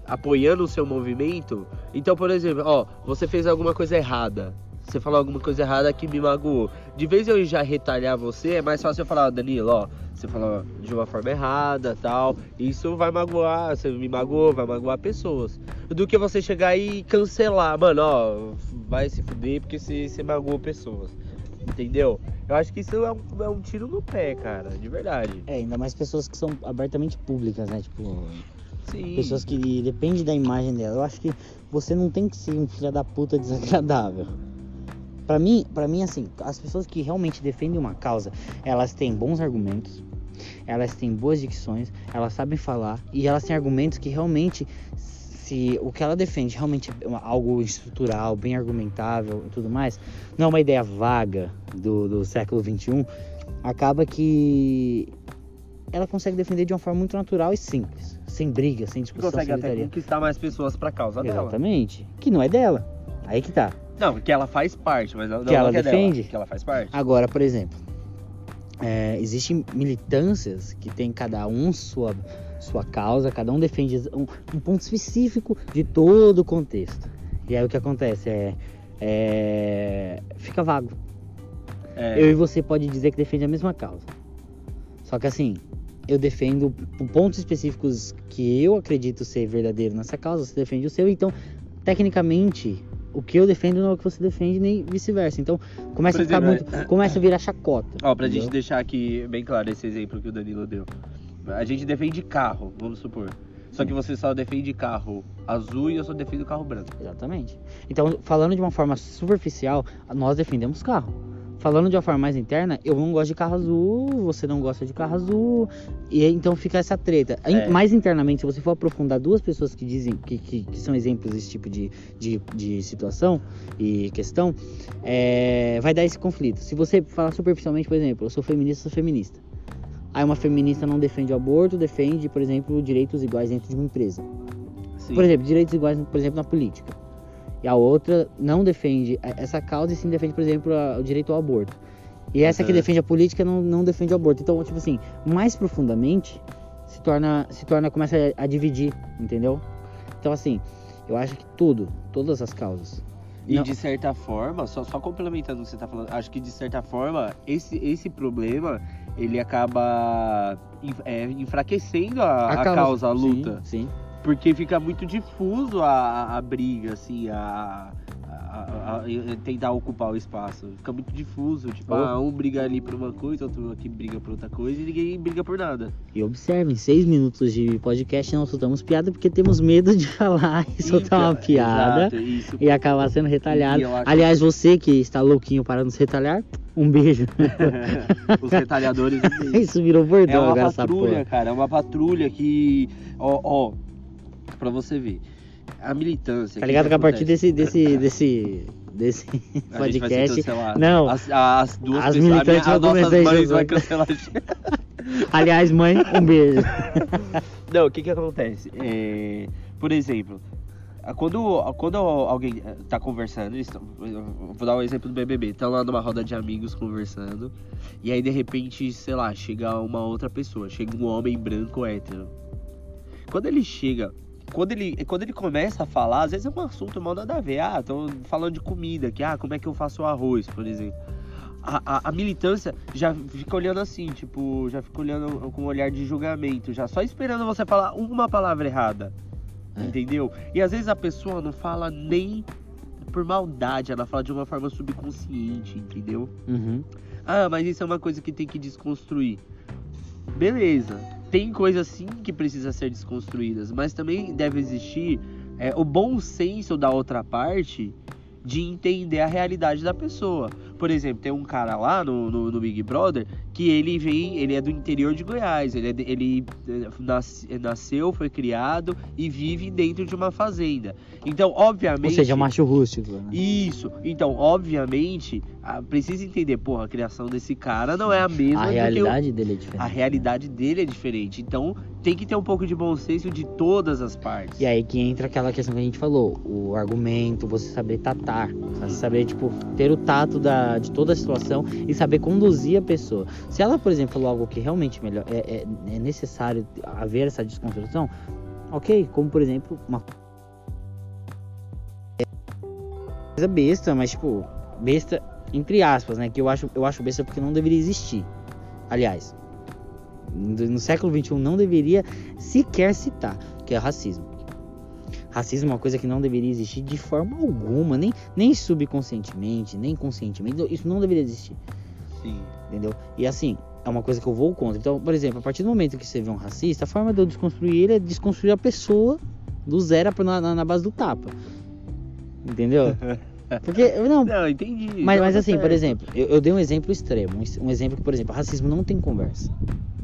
apoiando 0.05 0.65
o 0.65 0.67
seu 0.67 0.85
movimento, 0.85 1.65
então, 1.95 2.15
por 2.15 2.29
exemplo, 2.29 2.61
ó, 2.63 2.85
você 3.03 3.27
fez 3.27 3.47
alguma 3.47 3.73
coisa 3.73 3.97
errada. 3.97 4.53
Você 4.83 4.99
falou 4.99 5.17
alguma 5.17 5.39
coisa 5.39 5.63
errada 5.63 5.91
que 5.93 6.07
me 6.07 6.19
magoou. 6.19 6.69
De 6.95 7.07
vez 7.07 7.27
eu 7.27 7.43
já 7.43 7.63
retalhar 7.63 8.15
você, 8.17 8.55
é 8.55 8.61
mais 8.61 8.81
fácil 8.81 9.01
eu 9.01 9.05
falar, 9.05 9.31
Danilo, 9.31 9.69
ó, 9.71 9.87
você 10.13 10.27
falou 10.27 10.63
de 10.79 10.93
uma 10.93 11.07
forma 11.07 11.29
errada, 11.31 11.97
tal. 11.99 12.35
Isso 12.57 12.95
vai 12.95 13.09
magoar, 13.09 13.75
você 13.75 13.89
me 13.89 14.07
magoou, 14.07 14.53
vai 14.53 14.65
magoar 14.67 14.97
pessoas. 14.99 15.59
Do 15.89 16.05
que 16.05 16.17
você 16.19 16.39
chegar 16.39 16.75
e 16.77 17.01
cancelar, 17.03 17.79
mano, 17.79 18.01
ó, 18.03 18.53
vai 18.87 19.09
se 19.09 19.23
fuder 19.23 19.59
porque 19.61 19.79
você, 19.79 20.07
você 20.07 20.21
magoou 20.21 20.59
pessoas. 20.59 21.15
Entendeu? 21.69 22.19
Eu 22.47 22.55
acho 22.55 22.73
que 22.73 22.79
isso 22.79 22.95
é 22.95 23.11
um, 23.11 23.21
é 23.41 23.49
um 23.49 23.61
tiro 23.61 23.87
no 23.87 24.01
pé, 24.01 24.35
cara, 24.35 24.69
de 24.69 24.89
verdade. 24.89 25.43
É, 25.47 25.55
ainda 25.55 25.77
mais 25.77 25.93
pessoas 25.93 26.27
que 26.27 26.37
são 26.37 26.57
abertamente 26.63 27.17
públicas, 27.17 27.69
né? 27.69 27.81
Tipo, 27.81 28.27
Sim. 28.85 29.15
pessoas 29.15 29.45
que 29.45 29.81
dependem 29.83 30.23
da 30.23 30.33
imagem 30.33 30.75
dela. 30.75 30.97
Eu 30.97 31.03
acho 31.03 31.21
que 31.21 31.31
você 31.71 31.93
não 31.93 32.09
tem 32.09 32.27
que 32.27 32.35
ser 32.35 32.57
um 32.57 32.67
filho 32.67 32.91
da 32.91 33.03
puta 33.03 33.37
desagradável. 33.37 34.25
Pra 35.27 35.37
mim, 35.37 35.63
para 35.75 35.87
mim 35.87 36.01
assim, 36.01 36.27
as 36.39 36.57
pessoas 36.57 36.87
que 36.87 37.03
realmente 37.03 37.43
defendem 37.43 37.77
uma 37.77 37.93
causa, 37.93 38.31
elas 38.65 38.95
têm 38.95 39.13
bons 39.13 39.39
argumentos, 39.39 40.03
elas 40.65 40.95
têm 40.95 41.13
boas 41.13 41.39
dicções, 41.39 41.93
elas 42.11 42.33
sabem 42.33 42.57
falar 42.57 42.99
e 43.13 43.27
elas 43.27 43.43
têm 43.43 43.55
argumentos 43.55 43.99
que 43.99 44.09
realmente 44.09 44.67
se 45.49 45.79
o 45.81 45.91
que 45.91 46.03
ela 46.03 46.15
defende 46.15 46.55
realmente 46.55 46.91
é 46.91 47.07
algo 47.23 47.59
estrutural, 47.59 48.35
bem 48.35 48.55
argumentável 48.55 49.43
e 49.47 49.49
tudo 49.49 49.67
mais, 49.67 49.99
não 50.37 50.45
é 50.45 50.49
uma 50.49 50.59
ideia 50.59 50.83
vaga 50.83 51.51
do, 51.75 52.07
do 52.07 52.23
século 52.23 52.63
XXI, 52.63 53.03
acaba 53.63 54.05
que 54.05 55.11
ela 55.91 56.05
consegue 56.05 56.37
defender 56.37 56.65
de 56.65 56.73
uma 56.73 56.77
forma 56.77 56.99
muito 56.99 57.17
natural 57.17 57.51
e 57.51 57.57
simples, 57.57 58.19
sem 58.27 58.51
briga, 58.51 58.85
sem 58.85 59.01
discussão, 59.01 59.31
consegue 59.31 59.51
até 59.51 59.75
conquistar 59.75 60.19
mais 60.19 60.37
pessoas 60.37 60.75
pra 60.75 60.91
causa 60.91 61.23
dela. 61.23 61.41
Exatamente. 61.41 62.05
Que 62.19 62.29
não 62.29 62.43
é 62.43 62.47
dela. 62.47 62.87
Aí 63.25 63.41
que 63.41 63.51
tá. 63.51 63.71
Não, 63.99 64.19
que 64.21 64.31
ela 64.31 64.45
faz 64.45 64.75
parte, 64.75 65.17
mas 65.17 65.29
não, 65.29 65.39
Que 65.39 65.45
não 65.45 65.53
ela 65.53 65.71
que 65.71 65.77
é 65.77 65.81
dela, 65.81 65.95
defende? 65.95 66.23
que 66.23 66.35
ela 66.35 66.45
faz 66.45 66.63
parte. 66.63 66.89
Agora, 66.93 67.27
por 67.27 67.41
exemplo, 67.41 67.77
é, 68.79 69.17
existem 69.19 69.65
militâncias 69.73 70.73
que 70.73 70.91
tem 70.91 71.11
cada 71.11 71.47
um 71.47 71.73
sua, 71.73 72.15
sua 72.59 72.83
causa, 72.83 73.31
cada 73.31 73.51
um 73.51 73.59
defende 73.59 73.97
um, 74.13 74.25
um 74.53 74.59
ponto 74.59 74.81
específico 74.81 75.57
de 75.73 75.83
todo 75.83 76.39
o 76.39 76.45
contexto. 76.45 77.09
E 77.47 77.55
aí 77.55 77.65
o 77.65 77.69
que 77.69 77.77
acontece 77.77 78.29
é, 78.29 78.55
é 78.99 80.23
fica 80.37 80.63
vago. 80.63 80.91
É. 81.95 82.21
Eu 82.21 82.29
e 82.29 82.33
você 82.33 82.61
pode 82.61 82.87
dizer 82.87 83.11
que 83.11 83.17
defende 83.17 83.45
a 83.45 83.47
mesma 83.47 83.73
causa. 83.73 84.05
Só 85.03 85.17
que 85.17 85.27
assim, 85.27 85.55
eu 86.07 86.17
defendo 86.17 86.73
pontos 87.11 87.39
específicos 87.39 88.15
que 88.29 88.63
eu 88.63 88.75
acredito 88.75 89.23
ser 89.23 89.45
verdadeiro 89.47 89.95
nessa 89.95 90.17
causa, 90.17 90.45
você 90.45 90.55
defende 90.55 90.87
o 90.87 90.89
seu, 90.89 91.07
então, 91.07 91.31
tecnicamente, 91.83 92.83
o 93.13 93.21
que 93.21 93.37
eu 93.37 93.45
defendo 93.45 93.81
não 93.81 93.89
é 93.89 93.93
o 93.93 93.97
que 93.97 94.03
você 94.03 94.21
defende, 94.21 94.59
nem 94.59 94.83
vice-versa. 94.83 95.41
Então, 95.41 95.59
começa 95.95 96.17
Por 96.17 96.23
a 96.23 96.25
ficar 96.25 96.43
exemplo, 96.43 96.71
muito. 96.71 96.87
Começa 96.87 97.19
a 97.19 97.21
virar 97.21 97.39
chacota. 97.39 97.89
Ó, 98.03 98.15
pra 98.15 98.27
gente 98.27 98.37
entendeu? 98.37 98.53
deixar 98.53 98.79
aqui 98.79 99.27
bem 99.27 99.43
claro 99.43 99.69
esse 99.69 99.85
exemplo 99.85 100.21
que 100.21 100.29
o 100.29 100.31
Danilo 100.31 100.65
deu. 100.65 100.85
A 101.55 101.65
gente 101.65 101.85
defende 101.85 102.21
carro, 102.21 102.73
vamos 102.77 102.99
supor. 102.99 103.29
Só 103.71 103.85
que 103.85 103.93
você 103.93 104.15
só 104.15 104.33
defende 104.33 104.73
carro 104.73 105.23
azul 105.47 105.91
e 105.91 105.95
eu 105.95 106.03
só 106.03 106.13
defendo 106.13 106.45
carro 106.45 106.63
branco. 106.63 106.89
Exatamente. 106.99 107.59
Então, 107.89 108.19
falando 108.21 108.55
de 108.55 108.61
uma 108.61 108.71
forma 108.71 108.95
superficial, 108.95 109.85
nós 110.13 110.37
defendemos 110.37 110.81
carro. 110.81 111.13
Falando 111.59 111.89
de 111.89 111.95
uma 111.97 112.01
forma 112.01 112.17
mais 112.17 112.37
interna, 112.37 112.79
eu 112.85 112.95
não 112.95 113.11
gosto 113.11 113.27
de 113.27 113.35
carro 113.35 113.55
azul, 113.55 114.07
você 114.23 114.47
não 114.47 114.61
gosta 114.61 114.85
de 114.85 114.93
carro 114.93 115.15
azul, 115.15 115.69
e 116.09 116.25
então 116.25 116.55
fica 116.55 116.77
essa 116.77 116.97
treta. 116.97 117.37
É. 117.43 117.67
Mais 117.67 117.91
internamente, 117.91 118.39
se 118.39 118.45
você 118.45 118.61
for 118.61 118.71
aprofundar 118.71 119.19
duas 119.19 119.41
pessoas 119.41 119.75
que 119.75 119.85
dizem 119.85 120.13
que, 120.13 120.37
que, 120.37 120.63
que 120.63 120.79
são 120.79 120.95
exemplos 120.95 121.33
desse 121.33 121.49
tipo 121.49 121.69
de, 121.69 121.91
de, 122.17 122.41
de 122.55 122.81
situação 122.81 123.41
e 123.77 124.09
questão, 124.11 124.55
é, 125.03 125.79
vai 125.81 125.93
dar 125.93 126.05
esse 126.05 126.17
conflito. 126.17 126.61
Se 126.61 126.75
você 126.75 127.01
falar 127.01 127.33
superficialmente, 127.33 127.89
por 127.89 127.95
exemplo, 127.95 128.25
eu 128.25 128.29
sou 128.29 128.41
feminista, 128.41 128.83
sou 128.83 128.91
feminista. 128.91 129.41
Aí 130.13 130.23
uma 130.23 130.35
feminista 130.35 130.87
não 130.87 130.99
defende 130.99 131.31
o 131.31 131.35
aborto, 131.35 131.77
defende, 131.77 132.27
por 132.27 132.41
exemplo, 132.41 132.81
direitos 132.81 133.23
iguais 133.23 133.49
dentro 133.49 133.69
de 133.69 133.75
uma 133.75 133.83
empresa. 133.85 134.23
Sim. 134.97 135.13
Por 135.15 135.23
exemplo, 135.23 135.45
direitos 135.45 135.73
iguais, 135.73 135.99
por 136.11 136.17
exemplo, 136.17 136.37
na 136.37 136.43
política. 136.43 136.93
E 137.63 137.67
a 137.67 137.75
outra 137.75 138.27
não 138.39 138.63
defende 138.63 139.19
essa 139.21 139.61
causa 139.61 139.93
e 139.93 139.95
sim 139.95 140.09
defende, 140.09 140.33
por 140.33 140.41
exemplo, 140.41 140.73
a- 140.73 140.97
o 140.99 141.03
direito 141.03 141.31
ao 141.33 141.39
aborto. 141.39 141.77
E 142.33 142.43
essa 142.43 142.63
que 142.63 142.71
Uhum. 142.71 142.75
defende 142.77 142.99
a 142.99 143.03
política 143.03 143.43
não, 143.43 143.61
não 143.61 143.83
defende 143.83 144.13
o 144.13 144.15
aborto. 144.15 144.41
Então, 144.41 144.63
tipo 144.63 144.77
assim, 144.77 144.99
mais 145.25 145.55
profundamente 145.55 146.41
se 146.87 147.01
torna, 147.01 147.45
se 147.49 147.65
torna 147.65 147.91
começa 147.91 148.15
a, 148.37 148.43
a 148.43 148.47
dividir, 148.47 148.93
entendeu? 149.19 149.59
Então, 150.19 150.31
assim, 150.31 150.59
eu 151.07 151.17
acho 151.17 151.35
que 151.35 151.45
tudo, 151.57 151.87
todas 152.11 152.41
as 152.41 152.53
causas. 152.53 153.03
E 153.47 153.55
Não. 153.55 153.63
de 153.63 153.75
certa 153.75 154.13
forma, 154.13 154.67
só, 154.67 154.83
só 154.83 154.99
complementando 154.99 155.61
o 155.61 155.63
que 155.65 155.71
você 155.71 155.77
tá 155.77 155.87
falando, 155.87 156.11
acho 156.11 156.29
que 156.29 156.39
de 156.39 156.51
certa 156.51 156.83
forma, 156.83 157.33
esse, 157.47 157.77
esse 157.77 158.09
problema, 158.09 158.79
ele 159.19 159.39
acaba 159.39 160.57
é, 161.03 161.25
enfraquecendo 161.25 162.21
a, 162.21 162.49
a 162.53 162.63
causa, 162.63 163.07
a 163.07 163.11
luta. 163.11 163.61
Sim, 163.63 163.87
sim. 163.87 163.89
Porque 164.23 164.53
fica 164.53 164.79
muito 164.79 165.05
difuso 165.05 165.81
a, 165.81 166.37
a 166.37 166.41
briga, 166.41 166.93
assim, 166.93 167.29
a, 167.29 167.91
a- 168.89 169.01
a- 169.01 169.33
a- 169.33 169.35
tentar 169.43 169.71
ocupar 169.71 170.11
o 170.11 170.15
espaço. 170.15 170.67
Fica 170.77 170.91
muito 170.91 171.13
difuso. 171.13 171.69
Tipo, 171.71 171.93
Oh. 171.93 171.97
ah, 171.97 172.19
um 172.19 172.31
briga 172.31 172.63
ali 172.63 172.79
por 172.81 172.93
uma 172.95 173.11
coisa, 173.13 173.45
outro 173.45 173.71
aqui 173.71 173.87
briga 173.89 174.19
por 174.19 174.31
outra 174.31 174.49
coisa 174.49 174.81
e 174.81 174.85
ninguém 174.85 175.19
briga 175.19 175.43
por 175.43 175.57
nada. 175.57 175.93
E 176.13 176.23
observem, 176.23 176.75
seis 176.75 177.05
minutos 177.05 177.53
de 177.53 177.77
podcast 177.79 178.35
não 178.35 178.45
soltamos 178.45 178.81
piada 178.81 179.11
porque 179.11 179.29
temos 179.29 179.59
medo 179.59 179.95
de 179.95 180.07
falar 180.17 180.65
e 180.77 180.83
soltar 180.83 181.19
uma 181.19 181.35
piada. 181.35 182.07
Exato, 182.07 182.15
isso. 182.17 182.57
e 182.59 182.69
acabar 182.69 183.09
sendo 183.09 183.27
retalhado. 183.27 183.83
Aliás, 184.05 184.39
você 184.39 184.77
que 184.77 184.91
está 184.99 185.21
louquinho 185.21 185.63
para 185.63 185.83
nos 185.83 185.95
retalhar, 185.95 186.43
um 186.75 186.89
beijo. 186.89 187.25
Os 188.41 188.51
retalhadores. 188.51 189.21
Isso 189.53 189.81
virou 189.83 190.03
É 190.03 190.05
bordão 190.07 190.43
uma 190.43 190.51
agora 190.51 190.71
patrulha, 190.71 191.25
cara. 191.25 191.49
É 191.49 191.53
uma 191.53 191.67
patrulha 191.67 192.29
que. 192.29 192.87
Ó, 193.17 193.39
ó. 193.43 193.73
Pra 194.57 194.69
você 194.69 194.97
ver. 194.99 195.19
A 195.81 195.93
militância. 195.93 196.59
Tá 196.59 196.65
ligado 196.65 196.87
que 196.87 196.93
a 196.93 196.99
partir 196.99 197.25
desse, 197.25 197.51
desse, 197.51 197.97
desse, 197.97 198.65
desse 198.99 199.25
A 199.71 199.77
podcast. 199.77 200.43
Não. 200.77 201.09
As, 201.09 201.29
as 201.31 201.77
duas 201.77 202.05
As 202.05 202.15
militantes 202.17 202.67
a 202.67 202.77
minha, 202.77 202.79
vão 202.79 202.89
começar 202.91 203.23
mães 203.23 203.49
vai 203.49 203.65
cancelar. 203.65 204.07
Aliás, 205.31 205.71
mãe, 205.71 205.95
um 206.13 206.21
beijo. 206.21 206.61
Não, 207.73 207.87
o 207.87 207.91
que 207.91 208.03
que 208.03 208.09
acontece? 208.11 208.69
É, 208.75 209.47
por 209.79 209.91
exemplo, 209.91 210.41
quando, 211.15 211.73
quando 211.77 211.97
alguém 211.97 212.61
eh, 212.63 212.75
tá 212.87 212.99
conversando, 212.99 213.55
vou 214.53 214.67
dar 214.67 214.75
um 214.75 214.81
exemplo 214.81 215.09
do 215.09 215.13
BBB, 215.13 215.51
estão 215.51 215.71
lá 215.71 215.83
numa 215.83 215.99
roda 215.99 216.23
de 216.23 216.35
amigos 216.35 216.75
conversando, 216.75 217.51
e 218.03 218.11
aí 218.11 218.21
de 218.21 218.29
repente, 218.29 218.91
sei 218.91 219.15
lá, 219.15 219.33
chega 219.33 219.79
uma 219.79 220.03
outra 220.03 220.29
pessoa, 220.29 220.69
chega 220.69 220.95
um 220.97 221.05
homem 221.05 221.37
branco 221.37 221.85
hétero. 221.85 222.27
Quando 223.31 223.45
ele 223.45 223.63
chega, 223.63 224.13
quando 224.53 224.71
ele, 224.71 225.03
quando 225.05 225.23
ele 225.23 225.33
começa 225.33 225.83
a 225.83 225.85
falar, 225.85 226.23
às 226.23 226.31
vezes 226.31 226.45
é 226.45 226.49
um 226.49 226.59
assunto 226.61 226.99
mal 227.01 227.13
nada 227.15 227.35
a 227.35 227.41
ver, 227.41 227.59
ah, 227.59 227.81
tô 227.83 228.07
falando 228.25 228.53
de 228.55 228.59
comida, 228.59 229.11
que 229.11 229.23
ah, 229.23 229.37
como 229.37 229.53
é 229.53 229.59
que 229.59 229.67
eu 229.67 229.73
faço 229.73 230.01
o 230.01 230.05
arroz, 230.05 230.47
por 230.47 230.65
exemplo. 230.65 230.97
A, 231.61 231.81
a- 231.85 232.01
a 232.05 232.11
militância 232.11 232.73
já 232.93 233.13
fica 233.13 233.55
olhando 233.55 233.79
assim, 233.79 234.07
tipo, 234.07 234.69
já 234.69 234.81
fica 234.81 235.01
olhando 235.01 235.51
com 235.51 235.63
um 235.63 235.65
olhar 235.65 235.91
de 235.91 236.05
julgamento, 236.05 236.71
já 236.73 236.87
só 236.87 237.01
esperando 237.01 237.45
você 237.45 237.65
falar 237.65 237.93
uma 237.93 238.29
palavra 238.29 238.67
errada. 238.67 239.11
É. 239.75 239.83
Entendeu? 239.83 240.31
E 240.53 240.61
às 240.61 240.71
vezes 240.71 240.87
a 240.87 240.95
pessoa 240.95 241.41
não 241.41 241.51
fala 241.51 241.91
nem 241.91 242.43
por 243.11 243.23
maldade, 243.25 243.91
ela 243.91 244.05
fala 244.05 244.23
de 244.23 244.31
uma 244.31 244.45
forma 244.45 244.69
subconsciente, 244.69 245.77
entendeu? 245.79 246.29
Uhum. 246.47 246.83
Ah, 247.25 247.47
mas 247.49 247.65
isso 247.67 247.83
é 247.83 247.85
uma 247.85 247.99
coisa 247.99 248.21
que 248.21 248.31
tem 248.31 248.47
que 248.47 248.57
desconstruir. 248.57 249.37
Beleza. 250.37 250.99
Tem 251.31 251.51
coisas 251.51 251.87
sim 251.87 252.07
que 252.23 252.33
precisa 252.33 252.71
ser 252.71 252.89
desconstruídas, 252.89 253.71
mas 253.71 253.93
também 253.93 254.33
deve 254.33 254.59
existir 254.59 255.19
é, 255.59 255.73
o 255.75 255.85
bom 255.85 256.19
senso 256.19 256.75
da 256.75 256.89
outra 256.89 257.23
parte 257.23 257.93
de 258.43 258.61
entender 258.61 259.19
a 259.19 259.27
realidade 259.27 259.83
da 259.83 259.93
pessoa. 259.93 260.49
Por 260.79 260.89
exemplo, 260.89 261.21
tem 261.21 261.31
um 261.31 261.43
cara 261.43 261.75
lá 261.75 262.03
no, 262.03 262.31
no, 262.31 262.49
no 262.49 262.59
Big 262.61 262.81
Brother 262.81 263.27
que 263.53 263.69
ele 263.69 263.99
vem, 263.99 264.37
ele 264.37 264.53
é 264.55 264.61
do 264.61 264.69
interior 264.71 265.13
de 265.13 265.23
Goiás, 265.23 265.75
ele, 265.75 265.89
é 265.89 265.95
ele 266.09 266.45
eh, 266.67 266.87
nas- 266.97 267.45
nasceu, 267.59 268.13
foi 268.13 268.29
criado 268.29 268.95
e 269.17 269.29
vive 269.29 269.69
dentro 269.69 270.05
de 270.05 270.15
uma 270.15 270.31
fazenda. 270.31 270.95
Então, 271.25 271.51
obviamente. 271.53 272.05
Ou 272.05 272.11
seja, 272.11 272.35
macho 272.37 272.63
rústico. 272.63 273.11
Né? 273.11 273.23
Isso. 273.35 273.91
Então, 274.05 274.33
obviamente, 274.37 275.43
precisa 275.89 276.23
entender, 276.23 276.57
porra, 276.57 276.85
a 276.85 276.87
criação 276.87 277.25
desse 277.25 277.53
cara 277.55 277.97
não 277.97 278.11
é 278.13 278.21
a 278.21 278.29
mesma 278.29 278.63
A 278.63 278.67
o- 278.67 278.71
realidade 278.71 279.31
dele 279.33 279.51
é 279.53 279.55
diferente. 279.55 279.81
a 279.81 279.85
realidade 279.85 280.47
dele 280.49 280.81
é 280.81 280.85
diferente. 280.85 281.41
Então, 281.41 281.75
tem 282.01 282.15
que 282.15 282.25
ter 282.25 282.35
um 282.37 282.43
pouco 282.43 282.65
de 282.65 282.73
bom 282.73 282.95
senso 282.95 283.29
de 283.29 283.43
todas 283.45 284.01
as 284.01 284.15
partes. 284.15 284.57
E 284.61 284.65
aí 284.65 284.81
que 284.83 284.97
entra 284.99 285.25
aquela 285.27 285.51
questão 285.51 285.75
que 285.75 285.81
a 285.81 285.83
gente 285.83 285.97
falou, 285.97 286.39
o 286.45 286.73
argumento, 286.75 287.45
você 287.45 287.69
saber 287.71 287.97
tatar, 287.97 288.53
você 288.53 288.89
saber, 288.95 289.25
tipo, 289.25 289.51
ter 289.75 289.91
o 289.91 289.97
tato 289.97 290.39
da, 290.39 290.68
de 290.77 290.91
toda 290.91 291.13
a 291.13 291.15
situação 291.15 291.65
e 291.87 291.93
saber 291.93 292.19
conduzir 292.19 292.77
a 292.77 292.81
pessoa. 292.81 293.25
Se 293.49 293.61
ela, 293.61 293.79
por 293.79 293.91
exemplo, 293.91 294.13
falou 294.13 294.27
algo 294.27 294.47
que 294.47 294.59
realmente 294.59 295.01
melhor, 295.03 295.23
é, 295.27 295.37
é- 295.37 295.95
é 295.95 295.99
necessário 295.99 296.67
haver 296.83 297.27
essa 297.27 297.43
desconstrução, 297.43 298.09
ok, 298.71 299.09
como 299.11 299.29
por 299.29 299.41
exemplo, 299.41 299.79
uma 299.87 300.03
coisa 303.35 303.47
besta, 303.47 303.95
mas 303.95 304.11
tipo, 304.11 304.45
besta 304.81 305.21
entre 305.53 305.81
aspas, 305.81 306.17
né? 306.17 306.29
Que 306.29 306.41
eu 306.41 306.49
acho, 306.49 306.69
eu 306.75 306.85
acho 306.85 307.01
besta 307.01 307.23
porque 307.23 307.41
não 307.41 307.51
deveria 307.51 307.79
existir. 307.79 308.23
Aliás, 308.89 309.35
no 310.33 310.55
no 310.67 310.79
século 310.79 311.11
XXI 311.11 311.35
não 311.35 311.57
deveria 311.57 312.03
sequer 312.37 312.93
citar, 312.93 313.37
que 313.65 313.73
é 313.73 313.77
racismo. 313.77 314.28
Racismo 315.31 315.69
é 315.69 315.73
uma 315.73 315.79
coisa 315.79 315.97
que 315.97 316.07
não 316.07 316.19
deveria 316.19 316.49
existir 316.49 316.81
de 316.81 316.97
forma 316.97 317.37
alguma, 317.37 317.97
nem, 317.97 318.11
nem 318.35 318.53
subconscientemente, 318.53 319.77
nem 319.77 319.95
conscientemente. 319.95 320.65
Isso 320.73 320.87
não 320.87 320.99
deveria 320.99 321.21
existir, 321.21 321.55
Sim. 322.21 322.41
entendeu? 322.67 322.93
E 323.17 323.27
assim, 323.27 323.57
é 323.85 323.89
uma 323.89 324.01
coisa 324.01 324.19
que 324.19 324.27
eu 324.27 324.33
vou 324.33 324.53
contra. 324.55 324.79
Então, 324.79 324.99
por 324.99 325.13
exemplo, 325.13 325.39
a 325.39 325.41
partir 325.41 325.63
do 325.63 325.69
momento 325.69 325.97
que 325.97 326.05
você 326.05 326.21
vê 326.21 326.29
um 326.29 326.35
racista, 326.35 326.85
a 326.85 326.87
forma 326.87 327.13
de 327.13 327.21
eu 327.21 327.25
desconstruir 327.25 327.75
ele 327.75 327.93
é 327.93 327.99
desconstruir 327.99 328.51
a 328.51 328.57
pessoa 328.57 329.19
do 329.65 329.79
zero 329.79 330.11
na, 330.23 330.41
na, 330.41 330.55
na 330.55 330.65
base 330.65 330.83
do 330.83 330.91
tapa. 330.91 331.29
Entendeu? 332.45 332.95
Porque, 333.63 333.93
não, 333.93 334.23
Não, 334.23 334.47
entendi. 334.47 335.03
mas, 335.03 335.19
mas 335.19 335.33
tá 335.33 335.39
assim, 335.39 335.57
por 335.57 335.71
exemplo, 335.71 336.07
eu, 336.13 336.27
eu 336.27 336.41
dei 336.41 336.53
um 336.53 336.59
exemplo 336.59 336.91
extremo. 336.91 337.33
Um, 337.35 337.65
um 337.65 337.71
exemplo 337.71 337.97
que, 337.97 338.03
por 338.03 338.13
exemplo, 338.13 338.33
racismo 338.33 338.67
não 338.67 338.83
tem 338.83 338.99
conversa. 338.99 339.51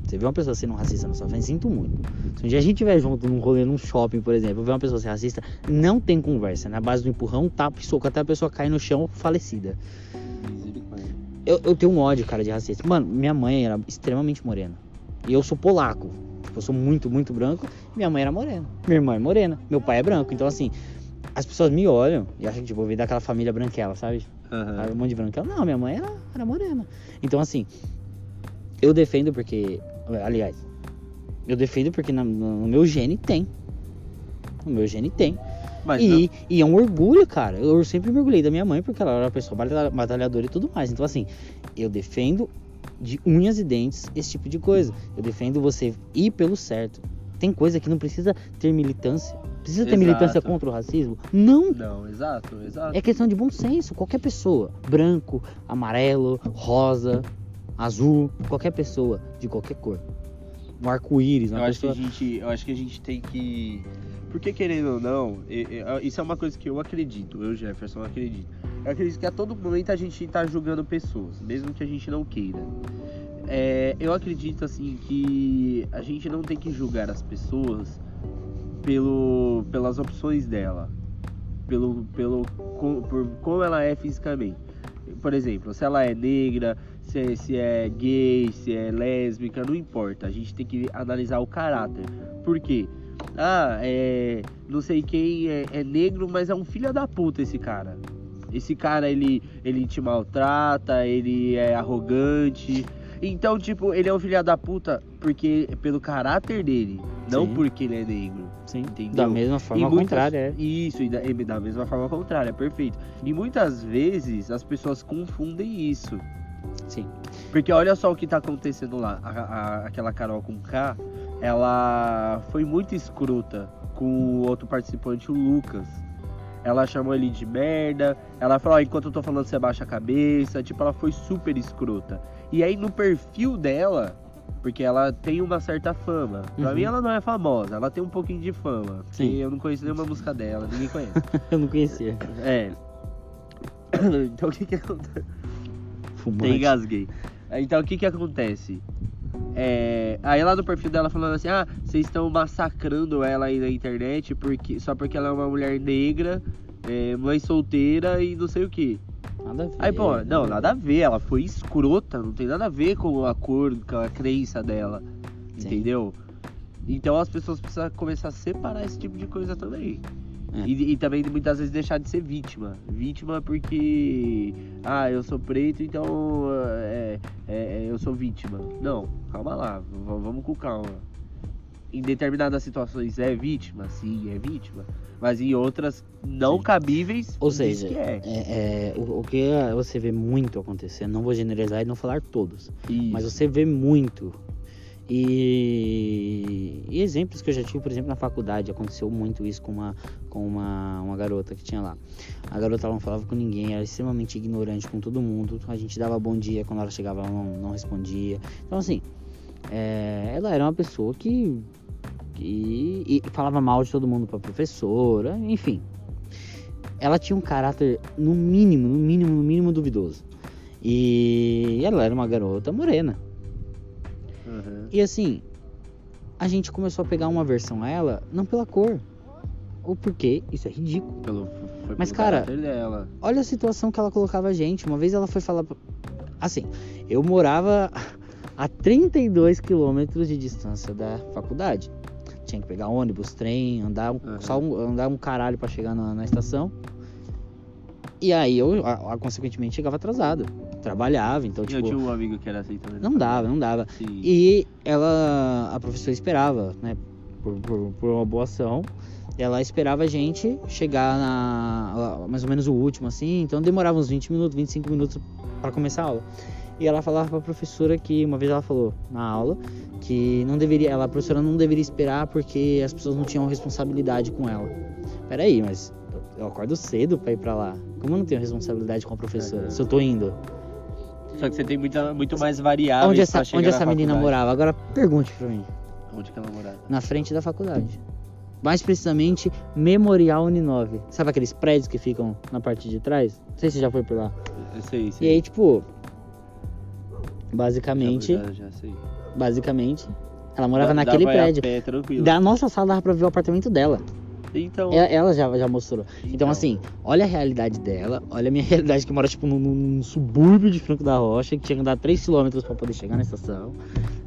Você 0.05 0.17
vê 0.17 0.25
uma 0.25 0.33
pessoa 0.33 0.53
sendo 0.53 0.73
racista 0.73 1.07
na 1.07 1.13
sua 1.13 1.27
frente, 1.27 1.45
sinto 1.45 1.69
muito. 1.69 2.07
Se 2.35 2.45
um 2.45 2.49
dia 2.49 2.59
a 2.59 2.61
gente 2.61 2.75
estiver 2.75 2.99
junto 2.99 3.27
num 3.27 3.39
rolê, 3.39 3.65
num 3.65 3.77
shopping, 3.77 4.21
por 4.21 4.33
exemplo, 4.33 4.63
ver 4.63 4.71
uma 4.71 4.79
pessoa 4.79 4.99
ser 4.99 5.07
racista, 5.07 5.41
não 5.67 5.99
tem 5.99 6.21
conversa. 6.21 6.69
Na 6.69 6.79
base 6.79 7.03
do 7.03 7.09
empurrão, 7.09 7.49
tapa 7.49 7.79
e 7.79 7.83
soco 7.83 8.07
até 8.07 8.19
a 8.19 8.25
pessoa 8.25 8.49
cair 8.51 8.69
no 8.69 8.79
chão 8.79 9.09
falecida. 9.11 9.77
Eu, 11.45 11.61
eu 11.63 11.75
tenho 11.75 11.91
um 11.91 11.99
ódio, 11.99 12.25
cara, 12.25 12.43
de 12.43 12.49
racista. 12.49 12.87
Mano, 12.87 13.05
minha 13.05 13.33
mãe 13.33 13.65
era 13.65 13.79
extremamente 13.87 14.45
morena. 14.45 14.75
E 15.27 15.33
eu 15.33 15.41
sou 15.43 15.57
polaco. 15.57 16.09
Tipo, 16.43 16.57
eu 16.57 16.61
sou 16.61 16.73
muito, 16.73 17.09
muito 17.09 17.33
branco. 17.33 17.67
Minha 17.95 18.09
mãe 18.09 18.21
era 18.21 18.31
morena. 18.31 18.65
Minha 18.87 18.97
irmã 18.97 19.15
é 19.15 19.19
morena. 19.19 19.59
Meu 19.69 19.81
pai 19.81 19.99
é 19.99 20.03
branco. 20.03 20.33
Então, 20.33 20.47
assim, 20.47 20.71
as 21.35 21.45
pessoas 21.45 21.69
me 21.71 21.87
olham 21.87 22.27
e 22.39 22.47
acham 22.47 22.61
que, 22.61 22.67
tipo, 22.67 22.81
eu 22.81 22.85
vim 22.85 22.95
daquela 22.95 23.19
família 23.19 23.51
branquela, 23.51 23.95
sabe? 23.95 24.25
Era 24.83 24.91
um 24.91 24.95
monte 24.95 25.09
de 25.09 25.15
branquela. 25.15 25.45
Não, 25.45 25.63
minha 25.65 25.77
mãe 25.77 25.97
era, 25.97 26.11
era 26.33 26.45
morena. 26.45 26.85
Então, 27.21 27.39
assim, 27.39 27.65
eu 28.81 28.93
defendo 28.93 29.33
porque. 29.33 29.79
Aliás, 30.23 30.55
eu 31.47 31.55
defendo 31.55 31.91
porque 31.91 32.11
no, 32.11 32.23
no 32.23 32.67
meu 32.67 32.85
gene 32.85 33.17
tem. 33.17 33.47
No 34.65 34.71
meu 34.73 34.87
gene 34.87 35.09
tem. 35.09 35.37
Mas 35.83 36.01
E, 36.01 36.31
e 36.49 36.61
é 36.61 36.65
um 36.65 36.75
orgulho, 36.75 37.25
cara. 37.27 37.57
Eu 37.57 37.83
sempre 37.83 38.11
me 38.11 38.17
orgulhei 38.17 38.41
da 38.41 38.49
minha 38.49 38.65
mãe 38.65 38.81
porque 38.81 39.01
ela 39.01 39.11
era 39.11 39.25
uma 39.25 39.31
pessoa 39.31 39.55
batalha- 39.57 39.89
batalhadora 39.91 40.45
e 40.45 40.49
tudo 40.49 40.69
mais. 40.73 40.91
Então, 40.91 41.05
assim, 41.05 41.25
eu 41.77 41.89
defendo 41.89 42.49
de 42.99 43.19
unhas 43.25 43.59
e 43.59 43.63
dentes 43.63 44.05
esse 44.15 44.31
tipo 44.31 44.49
de 44.49 44.57
coisa. 44.57 44.91
Eu 45.15 45.21
defendo 45.21 45.61
você 45.61 45.93
ir 46.13 46.31
pelo 46.31 46.55
certo. 46.55 47.01
Tem 47.37 47.51
coisa 47.51 47.79
que 47.79 47.89
não 47.89 47.97
precisa 47.97 48.33
ter 48.57 48.71
militância. 48.71 49.37
Precisa 49.61 49.83
ter 49.83 49.91
Exato. 49.91 49.99
militância 49.99 50.41
contra 50.41 50.69
o 50.69 50.71
racismo? 50.71 51.17
Não. 51.33 51.71
Não, 51.71 52.07
exato, 52.07 52.55
exato. 52.65 52.97
É 52.97 53.01
questão 53.01 53.27
de 53.27 53.35
bom 53.35 53.49
senso. 53.51 53.93
Qualquer 53.93 54.19
pessoa, 54.19 54.71
branco, 54.89 55.43
amarelo, 55.67 56.39
rosa, 56.53 57.21
azul, 57.77 58.31
qualquer 58.47 58.71
pessoa 58.71 59.21
de 59.39 59.47
qualquer 59.47 59.75
cor. 59.75 59.99
Um 60.83 60.89
arco-íris, 60.89 61.51
uma 61.51 61.59
Eu 61.61 61.63
acho, 61.65 61.79
que 61.79 61.87
pessoa. 61.87 62.05
a 62.05 62.09
gente, 62.09 62.35
eu 62.35 62.49
acho 62.49 62.65
que 62.65 62.71
a 62.71 62.75
gente 62.75 63.01
tem 63.01 63.21
que. 63.21 63.83
Porque 64.31 64.51
querendo 64.51 64.95
ou 64.95 64.99
não, 64.99 65.39
isso 66.01 66.19
é 66.19 66.23
uma 66.23 66.35
coisa 66.35 66.57
que 66.59 66.69
eu 66.69 66.79
acredito, 66.79 67.41
eu, 67.41 67.55
Jefferson, 67.55 68.03
acredito. 68.03 68.47
Eu 68.83 68.91
acredito 68.91 69.17
que 69.19 69.25
a 69.25 69.31
todo 69.31 69.55
momento 69.55 69.91
a 69.91 69.95
gente 69.95 70.27
tá 70.27 70.45
julgando 70.45 70.83
pessoas, 70.83 71.39
mesmo 71.41 71.73
que 71.73 71.81
a 71.81 71.87
gente 71.87 72.11
não 72.11 72.25
queira. 72.25 72.59
É, 73.47 73.95
eu 73.99 74.11
acredito 74.11 74.65
assim 74.65 74.97
que 75.07 75.87
a 75.91 76.01
gente 76.01 76.27
não 76.27 76.41
tem 76.41 76.57
que 76.57 76.69
julgar 76.71 77.09
as 77.09 77.21
pessoas 77.21 77.99
pelo, 78.83 79.65
pelas 79.71 79.97
opções 79.99 80.45
dela, 80.45 80.89
pelo, 81.67 82.05
pelo 82.13 82.43
co- 82.77 83.01
por 83.09 83.25
como 83.41 83.63
ela 83.63 83.81
é 83.83 83.95
fisicamente. 83.95 84.57
Por 85.21 85.33
exemplo, 85.33 85.73
se 85.73 85.83
ela 85.85 86.03
é 86.03 86.13
negra, 86.13 86.77
se, 87.05 87.19
é- 87.19 87.35
se 87.35 87.55
é 87.57 87.89
gay, 87.89 88.51
se 88.51 88.75
é 88.75 88.91
lésbica, 88.91 89.63
não 89.65 89.75
importa. 89.75 90.27
A 90.27 90.31
gente 90.31 90.53
tem 90.53 90.65
que 90.65 90.87
analisar 90.93 91.39
o 91.39 91.47
caráter. 91.47 92.05
Por 92.43 92.59
quê? 92.59 92.87
Ah, 93.37 93.79
é. 93.81 94.41
Não 94.67 94.81
sei 94.81 95.01
quem 95.01 95.47
é, 95.47 95.65
é 95.71 95.83
negro, 95.83 96.27
mas 96.29 96.49
é 96.49 96.55
um 96.55 96.65
filho 96.65 96.91
da 96.93 97.07
puta 97.07 97.41
esse 97.41 97.57
cara. 97.57 97.97
Esse 98.53 98.75
cara, 98.75 99.09
ele, 99.09 99.41
ele 99.63 99.85
te 99.85 99.99
maltrata, 99.99 101.05
ele 101.05 101.55
é 101.55 101.75
arrogante. 101.75 102.85
Então, 103.21 103.57
tipo, 103.57 103.93
ele 103.93 104.07
é 104.09 104.13
um 104.13 104.19
filho 104.19 104.41
da 104.43 104.57
puta 104.57 105.01
porque 105.19 105.67
pelo 105.81 105.99
caráter 105.99 106.63
dele, 106.63 106.99
não 107.31 107.45
Sim. 107.47 107.53
porque 107.53 107.83
ele 107.85 107.95
é 107.95 108.05
negro. 108.05 108.45
Sim, 108.67 108.81
Entendeu? 108.81 109.15
da 109.15 109.27
mesma 109.27 109.59
forma 109.59 109.81
E 109.81 109.83
ao 109.85 109.89
muitas- 109.89 110.09
contrário, 110.09 110.37
é. 110.37 110.49
Isso, 110.57 111.01
e 111.03 111.09
da, 111.09 111.23
e 111.23 111.33
da 111.33 111.59
mesma 111.59 111.85
forma 111.85 112.07
contrária, 112.09 112.51
perfeito. 112.53 112.97
E 113.23 113.33
muitas 113.33 113.83
vezes 113.83 114.51
as 114.51 114.63
pessoas 114.63 115.01
confundem 115.01 115.89
isso. 115.89 116.19
Sim. 116.87 117.05
Porque 117.51 117.71
olha 117.71 117.95
só 117.95 118.11
o 118.11 118.15
que 118.15 118.27
tá 118.27 118.37
acontecendo 118.37 118.97
lá. 118.97 119.19
A- 119.23 119.29
a- 119.29 119.85
aquela 119.87 120.11
Carol 120.13 120.41
com 120.41 120.57
K, 120.59 120.95
ela 121.41 122.41
foi 122.51 122.65
muito 122.65 122.93
escrota 122.95 123.69
com 123.93 124.05
o 124.39 124.47
outro 124.47 124.67
participante, 124.67 125.31
o 125.31 125.33
Lucas. 125.35 125.87
Ela 126.63 126.85
chamou 126.87 127.13
ele 127.13 127.29
de 127.29 127.45
merda. 127.45 128.17
Ela 128.39 128.57
falou, 128.59 128.77
ó, 128.77 128.81
enquanto 128.81 129.05
eu 129.05 129.11
tô 129.11 129.21
falando, 129.21 129.45
você 129.45 129.57
baixa 129.59 129.83
a 129.83 129.87
cabeça. 129.87 130.63
Tipo, 130.63 130.81
ela 130.83 130.93
foi 130.93 131.11
super 131.11 131.55
escrota. 131.57 132.19
E 132.51 132.63
aí 132.63 132.75
no 132.75 132.91
perfil 132.91 133.55
dela, 133.55 134.15
porque 134.61 134.83
ela 134.83 135.13
tem 135.13 135.41
uma 135.41 135.59
certa 135.59 135.93
fama. 135.93 136.41
Pra 136.55 136.69
Uhum. 136.69 136.75
mim 136.75 136.83
ela 136.83 137.01
não 137.01 137.11
é 137.11 137.21
famosa, 137.21 137.75
ela 137.75 137.91
tem 137.91 138.03
um 138.03 138.09
pouquinho 138.09 138.41
de 138.41 138.51
fama. 138.51 139.05
Sim. 139.11 139.35
eu 139.35 139.49
não 139.51 139.59
conheço 139.59 139.83
nenhuma 139.83 140.03
música 140.05 140.33
dela, 140.33 140.67
ninguém 140.71 140.87
conhece. 140.89 141.11
Eu 141.51 141.59
não 141.59 141.67
conhecia. 141.67 142.17
é. 142.43 142.71
Então 144.25 144.49
o 144.49 144.51
que 144.51 144.65
que 144.65 144.75
acontece? 144.75 145.25
Fumante. 146.25 146.43
Tem 146.43 146.55
engasguei. 146.55 147.07
Então 147.51 147.79
o 147.79 147.83
que 147.83 147.97
que 147.97 148.05
acontece? 148.05 148.81
É, 149.55 150.19
aí 150.23 150.43
lá 150.43 150.55
no 150.55 150.63
perfil 150.63 150.89
dela 150.89 151.09
falando 151.09 151.35
assim, 151.35 151.47
ah, 151.47 151.67
vocês 151.83 152.05
estão 152.05 152.29
massacrando 152.29 153.23
ela 153.23 153.45
aí 153.45 153.59
na 153.59 153.69
internet 153.69 154.33
porque, 154.33 154.79
só 154.79 154.95
porque 154.95 155.15
ela 155.15 155.27
é 155.27 155.31
uma 155.31 155.47
mulher 155.47 155.79
negra, 155.79 156.41
é, 156.89 157.15
mãe 157.15 157.39
solteira 157.39 158.23
e 158.23 158.35
não 158.35 158.47
sei 158.47 158.63
o 158.63 158.69
que. 158.69 158.99
Nada 159.45 159.63
a 159.63 159.67
ver. 159.67 159.75
Aí, 159.77 159.93
pô, 159.93 160.17
não, 160.23 160.47
nada 160.47 160.71
a 160.71 160.73
ver, 160.73 160.99
ela 160.99 161.19
foi 161.19 161.43
escrota, 161.43 162.17
não 162.17 162.33
tem 162.33 162.47
nada 162.47 162.65
a 162.65 162.69
ver 162.69 162.95
com 162.95 163.25
a 163.25 163.35
cor, 163.35 163.75
com 163.87 163.97
a 163.97 164.09
crença 164.09 164.63
dela, 164.63 165.03
Sim. 165.57 165.67
entendeu? 165.67 166.13
Então 166.87 167.17
as 167.17 167.29
pessoas 167.29 167.59
precisam 167.59 167.89
começar 167.91 168.29
a 168.29 168.31
separar 168.31 168.83
esse 168.83 168.97
tipo 168.97 169.17
de 169.17 169.27
coisa 169.27 169.55
também. 169.55 170.01
É. 170.55 170.67
E, 170.67 170.91
e 170.91 170.97
também 170.97 171.23
muitas 171.29 171.57
vezes 171.57 171.71
deixar 171.71 171.97
de 171.97 172.09
ser 172.09 172.21
vítima. 172.21 172.77
Vítima 172.87 173.41
porque, 173.41 174.53
ah, 174.83 175.11
eu 175.11 175.21
sou 175.21 175.37
preto, 175.37 175.83
então 175.83 176.47
é, 176.81 177.19
é, 177.47 177.85
eu 177.89 177.97
sou 177.97 178.13
vítima. 178.13 178.59
Não, 178.81 179.09
calma 179.31 179.55
lá, 179.55 179.83
vamos 180.05 180.43
com 180.45 180.55
calma. 180.55 180.89
Em 181.91 182.01
determinadas 182.01 182.63
situações 182.63 183.19
é 183.19 183.35
vítima, 183.35 183.87
sim, 183.89 184.29
é 184.31 184.39
vítima. 184.39 184.85
Mas 185.19 185.39
em 185.39 185.55
outras 185.55 186.03
não 186.25 186.57
Sim. 186.57 186.63
cabíveis, 186.63 187.37
Ou 187.39 187.49
seja, 187.49 187.87
que 187.87 187.95
é. 187.95 188.21
é, 188.23 188.91
é, 188.91 188.93
o, 188.97 189.19
o 189.19 189.21
que 189.23 189.49
você 189.73 189.97
vê 189.97 190.11
muito 190.11 190.59
acontecer, 190.59 191.07
não 191.07 191.21
vou 191.21 191.33
generalizar 191.33 191.81
e 191.81 191.85
não 191.85 191.95
falar 191.95 192.21
todos, 192.21 192.69
Isso. 192.89 193.11
mas 193.11 193.23
você 193.23 193.47
vê 193.47 193.65
muito. 193.65 194.33
E, 195.07 196.83
e 196.89 197.01
exemplos 197.01 197.41
que 197.41 197.51
eu 197.51 197.53
já 197.53 197.63
tive, 197.63 197.79
por 197.79 197.91
exemplo, 197.91 198.09
na 198.09 198.15
faculdade, 198.15 198.71
aconteceu 198.71 199.09
muito 199.09 199.45
isso 199.45 199.61
com 199.61 199.71
uma, 199.71 199.95
com 200.29 200.45
uma, 200.45 201.01
uma 201.01 201.15
garota 201.15 201.53
que 201.53 201.63
tinha 201.63 201.81
lá. 201.81 201.97
A 202.49 202.59
garota 202.59 202.87
não 202.87 202.99
falava 202.99 203.23
com 203.25 203.35
ninguém, 203.35 203.73
era 203.73 203.83
extremamente 203.83 204.37
ignorante 204.37 204.87
com 204.87 204.99
todo 204.99 205.21
mundo. 205.21 205.59
A 205.67 205.75
gente 205.75 205.99
dava 205.99 206.17
bom 206.17 206.37
dia, 206.37 206.65
quando 206.65 206.79
ela 206.81 206.89
chegava 206.89 207.21
ela 207.21 207.29
não, 207.29 207.57
não 207.57 207.71
respondia. 207.71 208.39
Então, 208.65 208.79
assim, 208.79 209.01
é, 209.71 210.33
ela 210.35 210.53
era 210.53 210.63
uma 210.63 210.73
pessoa 210.73 211.13
que, 211.13 211.61
que 212.33 213.03
e 213.05 213.21
falava 213.31 213.61
mal 213.61 213.83
de 213.83 213.91
todo 213.91 214.07
mundo 214.07 214.25
pra 214.25 214.39
professora, 214.39 215.37
enfim. 215.37 215.81
Ela 216.99 217.19
tinha 217.19 217.35
um 217.35 217.41
caráter, 217.41 217.99
no 218.17 218.33
mínimo, 218.33 218.87
no 218.87 218.97
mínimo, 218.97 219.31
no 219.31 219.43
mínimo 219.43 219.71
duvidoso. 219.71 220.23
E 220.81 221.81
ela 221.83 222.03
era 222.03 222.13
uma 222.13 222.25
garota 222.25 222.71
morena. 222.71 223.19
Uhum. 224.45 224.87
E 224.91 225.01
assim, 225.01 225.41
a 226.39 226.47
gente 226.47 226.71
começou 226.71 227.03
a 227.03 227.07
pegar 227.07 227.27
uma 227.27 227.43
versão 227.43 227.83
a 227.83 227.89
ela, 227.89 228.23
não 228.31 228.45
pela 228.45 228.65
cor. 228.65 228.99
Ou 229.83 229.95
porque 229.95 230.43
isso 230.51 230.67
é 230.67 230.71
ridículo. 230.71 231.13
Pelo, 231.21 231.49
Mas, 231.97 232.11
cara. 232.11 232.43
Olha 233.21 233.41
a 233.41 233.43
situação 233.43 233.91
que 233.91 233.99
ela 233.99 234.09
colocava 234.11 234.47
a 234.47 234.53
gente. 234.53 234.85
Uma 234.87 234.97
vez 234.97 235.13
ela 235.13 235.27
foi 235.27 235.41
falar. 235.41 235.63
Assim, 236.41 236.65
eu 237.07 237.21
morava 237.21 237.91
a 238.57 238.67
32 238.67 239.59
quilômetros 239.59 240.27
de 240.27 240.37
distância 240.37 240.93
da 240.93 241.19
faculdade. 241.33 241.91
Tinha 242.45 242.61
que 242.61 242.67
pegar 242.67 242.87
ônibus, 242.87 243.33
trem, 243.33 243.81
andar 243.81 244.11
um, 244.11 244.19
Uhum. 244.23 244.41
só 244.41 244.59
um, 244.59 244.75
andar 244.75 245.07
um 245.07 245.17
caralho 245.17 245.57
pra 245.57 245.67
chegar 245.67 245.93
na, 245.95 246.13
na 246.15 246.23
estação. 246.25 246.71
E 248.25 248.33
aí 248.33 248.57
eu, 248.57 248.83
a- 248.83 249.13
a- 249.13 249.17
consequentemente, 249.19 249.75
chegava 249.75 249.97
atrasado. 249.97 250.47
Trabalhava, 250.81 251.45
então, 251.45 251.63
eu 251.63 251.67
tipo, 251.67 251.83
tinha 251.83 251.97
um 251.97 252.09
amigo 252.09 252.39
que 252.39 252.49
era 252.49 252.61
assim 252.61 252.77
também. 252.79 252.99
não 252.99 253.13
dava, 253.15 253.47
não 253.47 253.59
dava. 253.59 253.85
Sim. 253.97 254.21
E 254.23 254.65
ela, 254.83 255.69
a 255.71 255.79
professora 255.79 256.11
esperava, 256.11 256.75
né, 256.81 256.95
por, 257.43 257.53
por, 257.61 257.91
por 257.99 258.09
uma 258.09 258.25
boa 258.25 258.45
ação, 258.45 258.81
ela 259.37 259.61
esperava 259.61 260.03
a 260.03 260.07
gente 260.07 260.57
chegar 260.67 261.19
na, 261.19 262.25
mais 262.27 262.43
ou 262.43 262.49
menos 262.49 262.67
o 262.67 262.73
último, 262.73 263.07
assim, 263.07 263.41
então 263.41 263.61
demorava 263.61 263.99
uns 263.99 264.09
20 264.09 264.31
minutos, 264.31 264.55
25 264.55 264.89
minutos 264.89 265.19
para 265.61 265.71
começar 265.71 266.01
a 266.01 266.05
aula. 266.05 266.23
E 266.79 266.87
ela 266.87 267.01
falava 267.03 267.29
pra 267.29 267.41
professora 267.41 267.95
que, 267.97 268.25
uma 268.25 268.37
vez 268.39 268.51
ela 268.51 268.61
falou 268.63 268.91
na 269.11 269.21
aula, 269.21 269.55
que 270.01 270.43
não 270.45 270.57
deveria, 270.57 270.89
ela, 270.89 271.05
a 271.05 271.07
professora 271.07 271.41
não 271.43 271.55
deveria 271.55 271.81
esperar 271.81 272.25
porque 272.27 272.81
as 272.83 272.91
pessoas 272.91 273.15
não 273.15 273.23
tinham 273.23 273.45
responsabilidade 273.45 274.31
com 274.31 274.49
ela. 274.49 274.67
Peraí, 275.29 275.61
mas 275.61 275.93
eu- 276.37 276.47
acordo 276.47 276.75
cedo 276.75 277.17
pra 277.17 277.31
ir 277.33 277.37
pra 277.37 277.55
lá. 277.55 277.75
Como 277.99 278.13
eu 278.13 278.17
não 278.19 278.25
tenho 278.25 278.39
responsabilidade 278.41 279.05
com 279.05 279.13
a 279.13 279.17
professora? 279.17 279.63
Uhum. 279.65 279.69
Se 279.71 279.81
eu 279.81 279.85
tô 279.85 279.99
indo. 279.99 280.33
Só 281.37 281.49
que 281.49 281.55
você 281.55 281.63
tem 281.65 281.77
muita, 281.77 282.13
muito 282.13 282.39
mais 282.39 282.59
variáveis 282.59 283.11
Onde 283.11 283.21
essa, 283.21 283.39
onde 283.57 283.67
essa 283.67 283.85
menina 283.85 284.13
faculdade. 284.13 284.23
morava? 284.23 284.51
Agora 284.51 284.73
pergunte 284.93 285.31
pra 285.33 285.47
mim. 285.47 285.63
Onde 286.17 286.31
que 286.31 286.39
ela 286.39 286.47
morava? 286.53 286.77
na 286.87 287.01
frente 287.01 287.33
da 287.33 287.41
faculdade. 287.41 287.99
Mais 288.63 288.81
precisamente, 288.81 289.51
Memorial 289.75 290.45
Uninove. 290.45 291.01
Sabe 291.09 291.29
aqueles 291.29 291.51
prédios 291.51 291.87
que 291.89 291.97
ficam 291.97 292.35
na 292.51 292.59
parte 292.61 292.87
de 292.89 292.99
trás? 293.01 293.39
Não 293.51 293.57
sei 293.57 293.69
se 293.69 293.75
você 293.77 293.81
já 293.81 293.91
foi 293.91 294.01
por 294.01 294.15
lá. 294.17 294.31
Eu 294.75 294.81
sei, 294.81 295.11
sei. 295.11 295.27
E 295.27 295.31
aí, 295.33 295.41
tipo, 295.41 295.83
basicamente, 297.53 298.33
Já, 298.35 298.51
já, 298.51 298.71
sei. 298.71 298.95
basicamente, 299.35 300.07
ela 300.55 300.67
morava 300.67 300.89
Dá- 300.89 300.93
naquele 300.95 301.25
dá 301.25 301.31
prédio. 301.31 301.61
pé. 301.61 301.83
Da 302.23 302.39
nossa 302.39 302.69
sala 302.69 302.87
dava 302.87 303.01
pra 303.01 303.13
ver 303.13 303.23
o 303.23 303.27
apartamento 303.27 303.69
dela. 303.69 303.99
Então, 304.59 304.91
Ela, 304.93 305.05
ela 305.05 305.33
já, 305.33 305.57
já 305.57 305.67
mostrou. 305.67 306.05
Então, 306.23 306.49
assim, 306.49 306.79
olha 307.03 307.25
a 307.25 307.27
realidade 307.27 307.79
dela, 307.79 308.21
olha 308.29 308.47
a 308.47 308.51
minha 308.51 308.63
realidade 308.63 309.05
que 309.05 309.11
mora, 309.13 309.27
tipo, 309.27 309.45
num, 309.47 309.59
num 309.59 310.03
subúrbio 310.03 310.69
de 310.71 310.79
Franco 310.79 311.03
da 311.03 311.17
Rocha, 311.17 311.55
que 311.57 311.63
tinha 311.63 311.75
que 311.75 311.81
andar 311.81 311.97
3km 311.97 312.61
pra 312.63 312.75
poder 312.75 312.93
chegar 312.93 313.15
na 313.15 313.23
estação. 313.23 313.73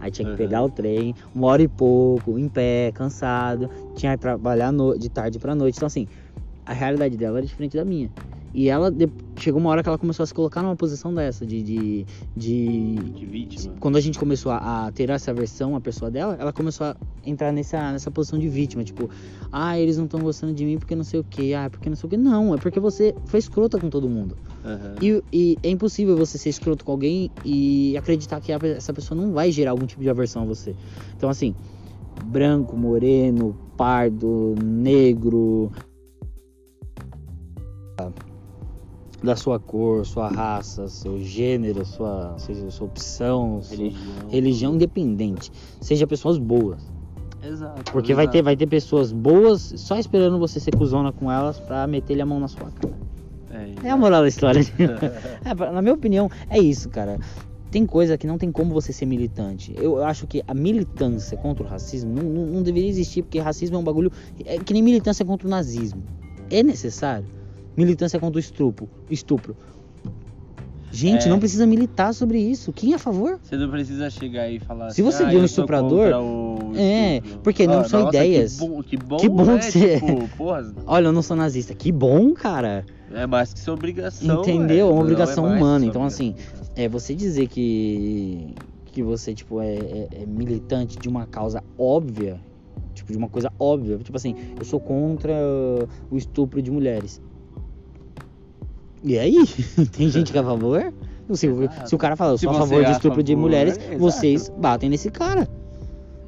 Aí 0.01 0.11
tinha 0.11 0.25
que 0.27 0.33
Uhum. 0.33 0.37
pegar 0.39 0.63
o 0.63 0.71
trem, 0.71 1.15
uma 1.35 1.47
hora 1.49 1.63
e 1.63 1.69
pouco, 1.69 2.39
em 2.39 2.49
pé, 2.49 2.93
cansado. 2.93 3.69
Tinha 3.97 4.13
que 4.13 4.21
trabalhar 4.21 4.71
no- 4.73 4.97
de 4.99 5.09
tarde 5.09 5.39
pra 5.39 5.55
noite. 5.55 5.77
Então, 5.77 5.87
assim, 5.87 6.07
a 6.65 6.73
realidade 6.73 7.17
dela 7.17 7.39
era 7.39 7.47
diferente 7.47 7.77
da 7.77 7.85
minha. 7.85 8.11
E 8.55 8.69
ela 8.69 8.93
chegou 9.37 9.61
uma 9.61 9.71
hora 9.71 9.83
que 9.83 9.89
ela 9.89 9.99
começou 9.99 10.25
a 10.25 10.27
se 10.27 10.33
colocar 10.35 10.63
numa 10.63 10.75
posição 10.77 11.15
dessa, 11.15 11.45
de. 11.47 11.63
de, 11.63 12.07
de- 12.37 12.95
De 12.95 13.27
vítima. 13.27 13.75
quando 13.79 13.97
a 13.97 14.01
gente 14.01 14.19
começou 14.19 14.51
a, 14.53 14.87
a 14.87 14.93
ter 14.93 15.11
essa 15.11 15.33
versão, 15.35 15.77
a 15.77 15.81
pessoa 15.81 16.11
dela, 16.11 16.37
ela 16.41 16.53
começou 16.53 16.87
a 16.87 16.97
entrar 17.25 17.53
nessa, 17.53 17.93
nessa 17.93 18.11
posição 18.11 18.39
de 18.39 18.49
vítima, 18.49 18.83
tipo, 18.83 19.11
ah, 19.53 19.79
eles 19.79 19.97
não 19.99 20.07
estão 20.07 20.21
gostando 20.21 20.53
de 20.55 20.65
mim 20.65 20.79
porque 20.79 20.97
não 20.97 21.05
sei 21.05 21.21
o 21.21 21.25
que, 21.25 21.53
ah, 21.55 21.69
porque 21.71 21.89
não 21.91 21.97
sei 21.97 22.07
o 22.07 22.11
que. 22.11 22.17
Não, 22.17 22.55
é 22.55 22.59
porque 22.59 22.81
você 22.81 23.15
foi 23.27 23.39
escrota 23.39 23.79
com 23.79 23.91
todo 23.91 24.09
mundo. 24.09 24.37
Aham. 24.65 24.95
E, 25.01 25.23
e 25.33 25.59
é 25.63 25.69
impossível 25.71 26.17
você 26.17 26.37
ser 26.39 26.49
escroto 26.49 26.85
com 26.85 26.93
alguém 26.93 27.31
e 27.45 27.97
acreditar 27.97 28.41
que 28.41 28.51
essa 28.51 28.93
pessoa 28.93 29.21
não 29.21 29.33
vai 29.33 29.53
gerar 29.53 29.71
algum 29.73 29.87
tipo 29.87 30.03
de 30.03 30.09
aversão 30.11 30.43
a 30.43 30.47
você. 30.47 30.75
Então, 31.17 31.29
assim, 31.29 31.55
branco, 32.25 32.77
moreno, 32.77 33.55
pardo, 33.77 34.55
negro, 34.63 35.71
da 39.23 39.35
sua 39.37 39.59
cor, 39.59 40.07
sua 40.07 40.29
raça, 40.29 40.87
seu 40.89 41.19
gênero, 41.21 41.85
sua, 41.85 42.35
seja 42.39 42.71
sua 42.71 42.87
opção, 42.87 43.61
sua 43.63 43.77
Religião. 43.77 44.29
religião 44.29 44.75
independente. 44.75 45.51
Seja 45.81 46.07
pessoas 46.07 46.39
boas. 46.39 46.81
Exato. 47.43 47.93
Porque 47.93 48.15
vai 48.15 48.25
exato. 48.25 48.33
ter, 48.39 48.43
vai 48.43 48.57
ter 48.57 48.67
pessoas 48.67 49.13
boas 49.13 49.73
só 49.77 49.97
esperando 49.99 50.39
você 50.39 50.59
ser 50.61 50.75
cuzona 50.77 51.13
com 51.13 51.31
elas 51.31 51.59
pra 51.59 51.87
meter 51.87 52.21
a 52.21 52.27
mão 52.27 52.39
na 52.41 52.49
sua 52.49 52.71
cara. 52.71 52.95
É, 53.83 53.89
É 53.89 53.91
a 53.91 53.97
moral 53.97 54.23
da 54.23 54.29
história. 54.29 54.61
É, 55.45 55.55
na 55.73 55.81
minha 55.83 55.95
opinião, 55.95 56.31
é 56.51 56.59
isso, 56.59 56.89
cara. 56.89 57.19
Tem 57.71 57.85
coisa 57.87 58.17
que 58.17 58.27
não 58.27 58.39
tem 58.39 58.51
como 58.51 58.73
você 58.73 58.93
ser 58.93 59.05
militante. 59.07 59.75
Eu 59.77 60.03
acho 60.05 60.27
que 60.27 60.43
a 60.49 60.55
militância 60.55 61.37
contra 61.37 61.63
o 61.65 61.67
racismo 61.67 62.13
não, 62.15 62.23
não- 62.23 62.47
não 62.47 62.63
deveria 62.63 62.89
existir, 62.89 63.23
porque 63.23 63.39
racismo 63.39 63.77
é 63.77 63.79
um 63.79 63.85
bagulho. 63.85 64.11
É 64.45 64.59
que 64.59 64.73
nem 64.73 64.83
militância 64.83 65.25
contra 65.25 65.47
o 65.47 65.51
nazismo. 65.51 66.03
É 66.51 66.63
necessário? 66.63 67.27
Militância 67.79 68.19
contra 68.21 68.37
o 68.37 68.41
estupro. 68.41 68.89
estupro. 69.11 69.57
Gente, 70.91 71.27
É. 71.27 71.31
não 71.31 71.39
precisa 71.39 71.67
militar 71.67 72.15
sobre 72.15 72.39
isso. 72.41 72.73
Quem 72.73 72.93
é 72.93 72.97
a 72.97 72.99
favor? 72.99 73.39
Você 73.43 73.57
não 73.59 73.71
precisa 73.71 74.09
chegar 74.09 74.49
e 74.51 74.59
falar 74.59 74.87
Se 74.91 75.03
assim, 75.03 75.03
você 75.03 75.23
ah, 75.23 75.29
vê 75.29 75.37
um 75.37 75.45
estuprador, 75.45 76.07
é, 76.75 77.17
estupro." 77.19 77.41
porque 77.45 77.67
não 77.67 77.85
são 77.85 78.05
nossa, 78.05 78.17
ideias. 78.17 78.59
Que 78.59 78.67
bom, 78.67 78.83
que 78.83 78.97
bom, 78.97 79.17
Que 79.19 79.29
bom 79.29 79.45
né? 79.45 79.59
que 79.59 79.65
você- 79.71 80.01
Tipo, 80.01 80.29
porra, 80.37 80.75
Olha, 80.87 81.09
eu 81.09 81.13
não 81.13 81.21
sou 81.21 81.37
nazista. 81.37 81.75
Que 81.75 81.93
bom, 81.93 82.33
cara. 82.33 82.87
é 83.13 83.27
mais 83.27 83.53
que 83.53 83.61
sua 83.61 83.75
obrigação. 83.75 84.41
Entendeu? 84.41 84.89
É 84.89 84.91
uma 84.91 85.03
obrigação 85.03 85.45
mais 85.45 85.57
que 85.59 85.63
humana. 85.63 85.85
Então, 85.85 86.03
assim, 86.05 86.31
obrigação. 86.31 86.73
É, 86.75 86.89
você 86.89 87.15
dizer 87.15 87.47
que 87.49 88.55
que 88.87 89.03
você 89.03 89.35
tipo 89.35 89.61
é, 89.61 89.75
é- 89.75 90.09
é 90.23 90.27
militante 90.27 90.99
de 90.99 91.09
uma 91.09 91.27
causa 91.27 91.63
óbvia, 91.79 92.41
tipo 92.95 93.13
de 93.13 93.19
uma 93.19 93.29
coisa 93.29 93.53
óbvia, 93.61 93.99
tipo 93.99 94.17
assim, 94.17 94.35
eu 94.59 94.65
sou 94.65 94.81
contra 94.81 95.33
o 96.11 96.17
estupro 96.17 96.61
de 96.63 96.71
mulheres. 96.71 97.21
E 99.05 99.19
aí? 99.19 99.37
Tem 99.97 100.09
gente 100.11 100.33
que 100.33 100.39
é 100.39 100.41
a 100.41 100.45
favor? 100.45 100.93
Se, 101.35 101.47
se 101.87 101.95
o 101.95 101.99
cara 101.99 102.17
fala, 102.17 102.33
eu 102.33 102.39
sou 102.39 102.51
a 102.51 102.55
favor 102.55 102.81
é 102.81 102.85
de 102.85 102.91
a 102.91 102.93
estupro 102.93 103.23
de 103.23 103.37
mulheres, 103.37 103.77
exato. 103.79 103.99
vocês 103.99 104.49
batem 104.59 104.89
nesse 104.89 105.11
cara. 105.11 105.47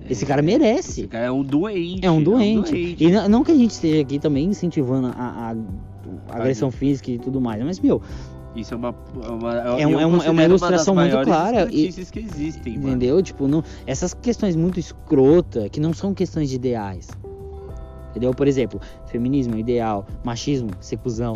Esse 0.09 0.27
cara 0.27 0.41
Esse 0.43 0.47
merece. 0.59 1.07
cara 1.07 1.27
é 1.27 1.31
um 1.31 1.43
doente. 1.43 2.05
É 2.05 2.11
um 2.11 2.23
doente. 2.23 2.97
E 2.99 3.11
não, 3.11 3.29
não 3.29 3.45
que 3.45 3.53
a 3.53 3.55
gente 3.57 3.71
esteja 3.71 4.03
aqui 4.03 4.19
também 4.19 4.47
incentivando 4.47 5.07
a, 5.07 5.11
a- 5.13 5.55
a 6.31 6.37
agressão 6.37 6.71
física 6.71 7.11
e 7.11 7.19
tudo 7.19 7.41
mais, 7.41 7.63
mas, 7.65 7.79
meu, 7.81 8.03
Isso 8.57 8.75
é 8.75 8.77
uma. 8.77 8.95
uma 9.15 9.55
É 9.55 9.87
um- 9.87 9.91
é 9.93 9.97
um- 9.97 10.01
é 10.01 10.07
uma 10.07 10.19
considero 10.19 10.43
ilustração 10.43 10.95
das 10.97 11.13
muito 11.15 11.25
clara 11.25 11.69
e- 11.71 11.93
que 11.93 12.19
existem, 12.19 12.75
mano. 12.77 12.89
Entendeu? 12.89 13.23
Tipo, 13.23 13.47
não, 13.47 13.63
essas 13.87 14.13
questões 14.13 14.57
muito 14.57 14.81
escrota, 14.81 15.69
que 15.69 15.79
não 15.81 15.93
são 15.95 16.13
questões 16.13 16.51
de 16.51 16.57
ideais. 16.57 17.09
Entendeu? 18.11 18.35
Por 18.35 18.47
exemplo, 18.49 18.81
feminismo 19.07 19.55
é 19.55 19.59
ideal, 19.61 20.07
machismo, 20.25 20.71
ser 20.81 20.97
cuzão. 20.99 21.35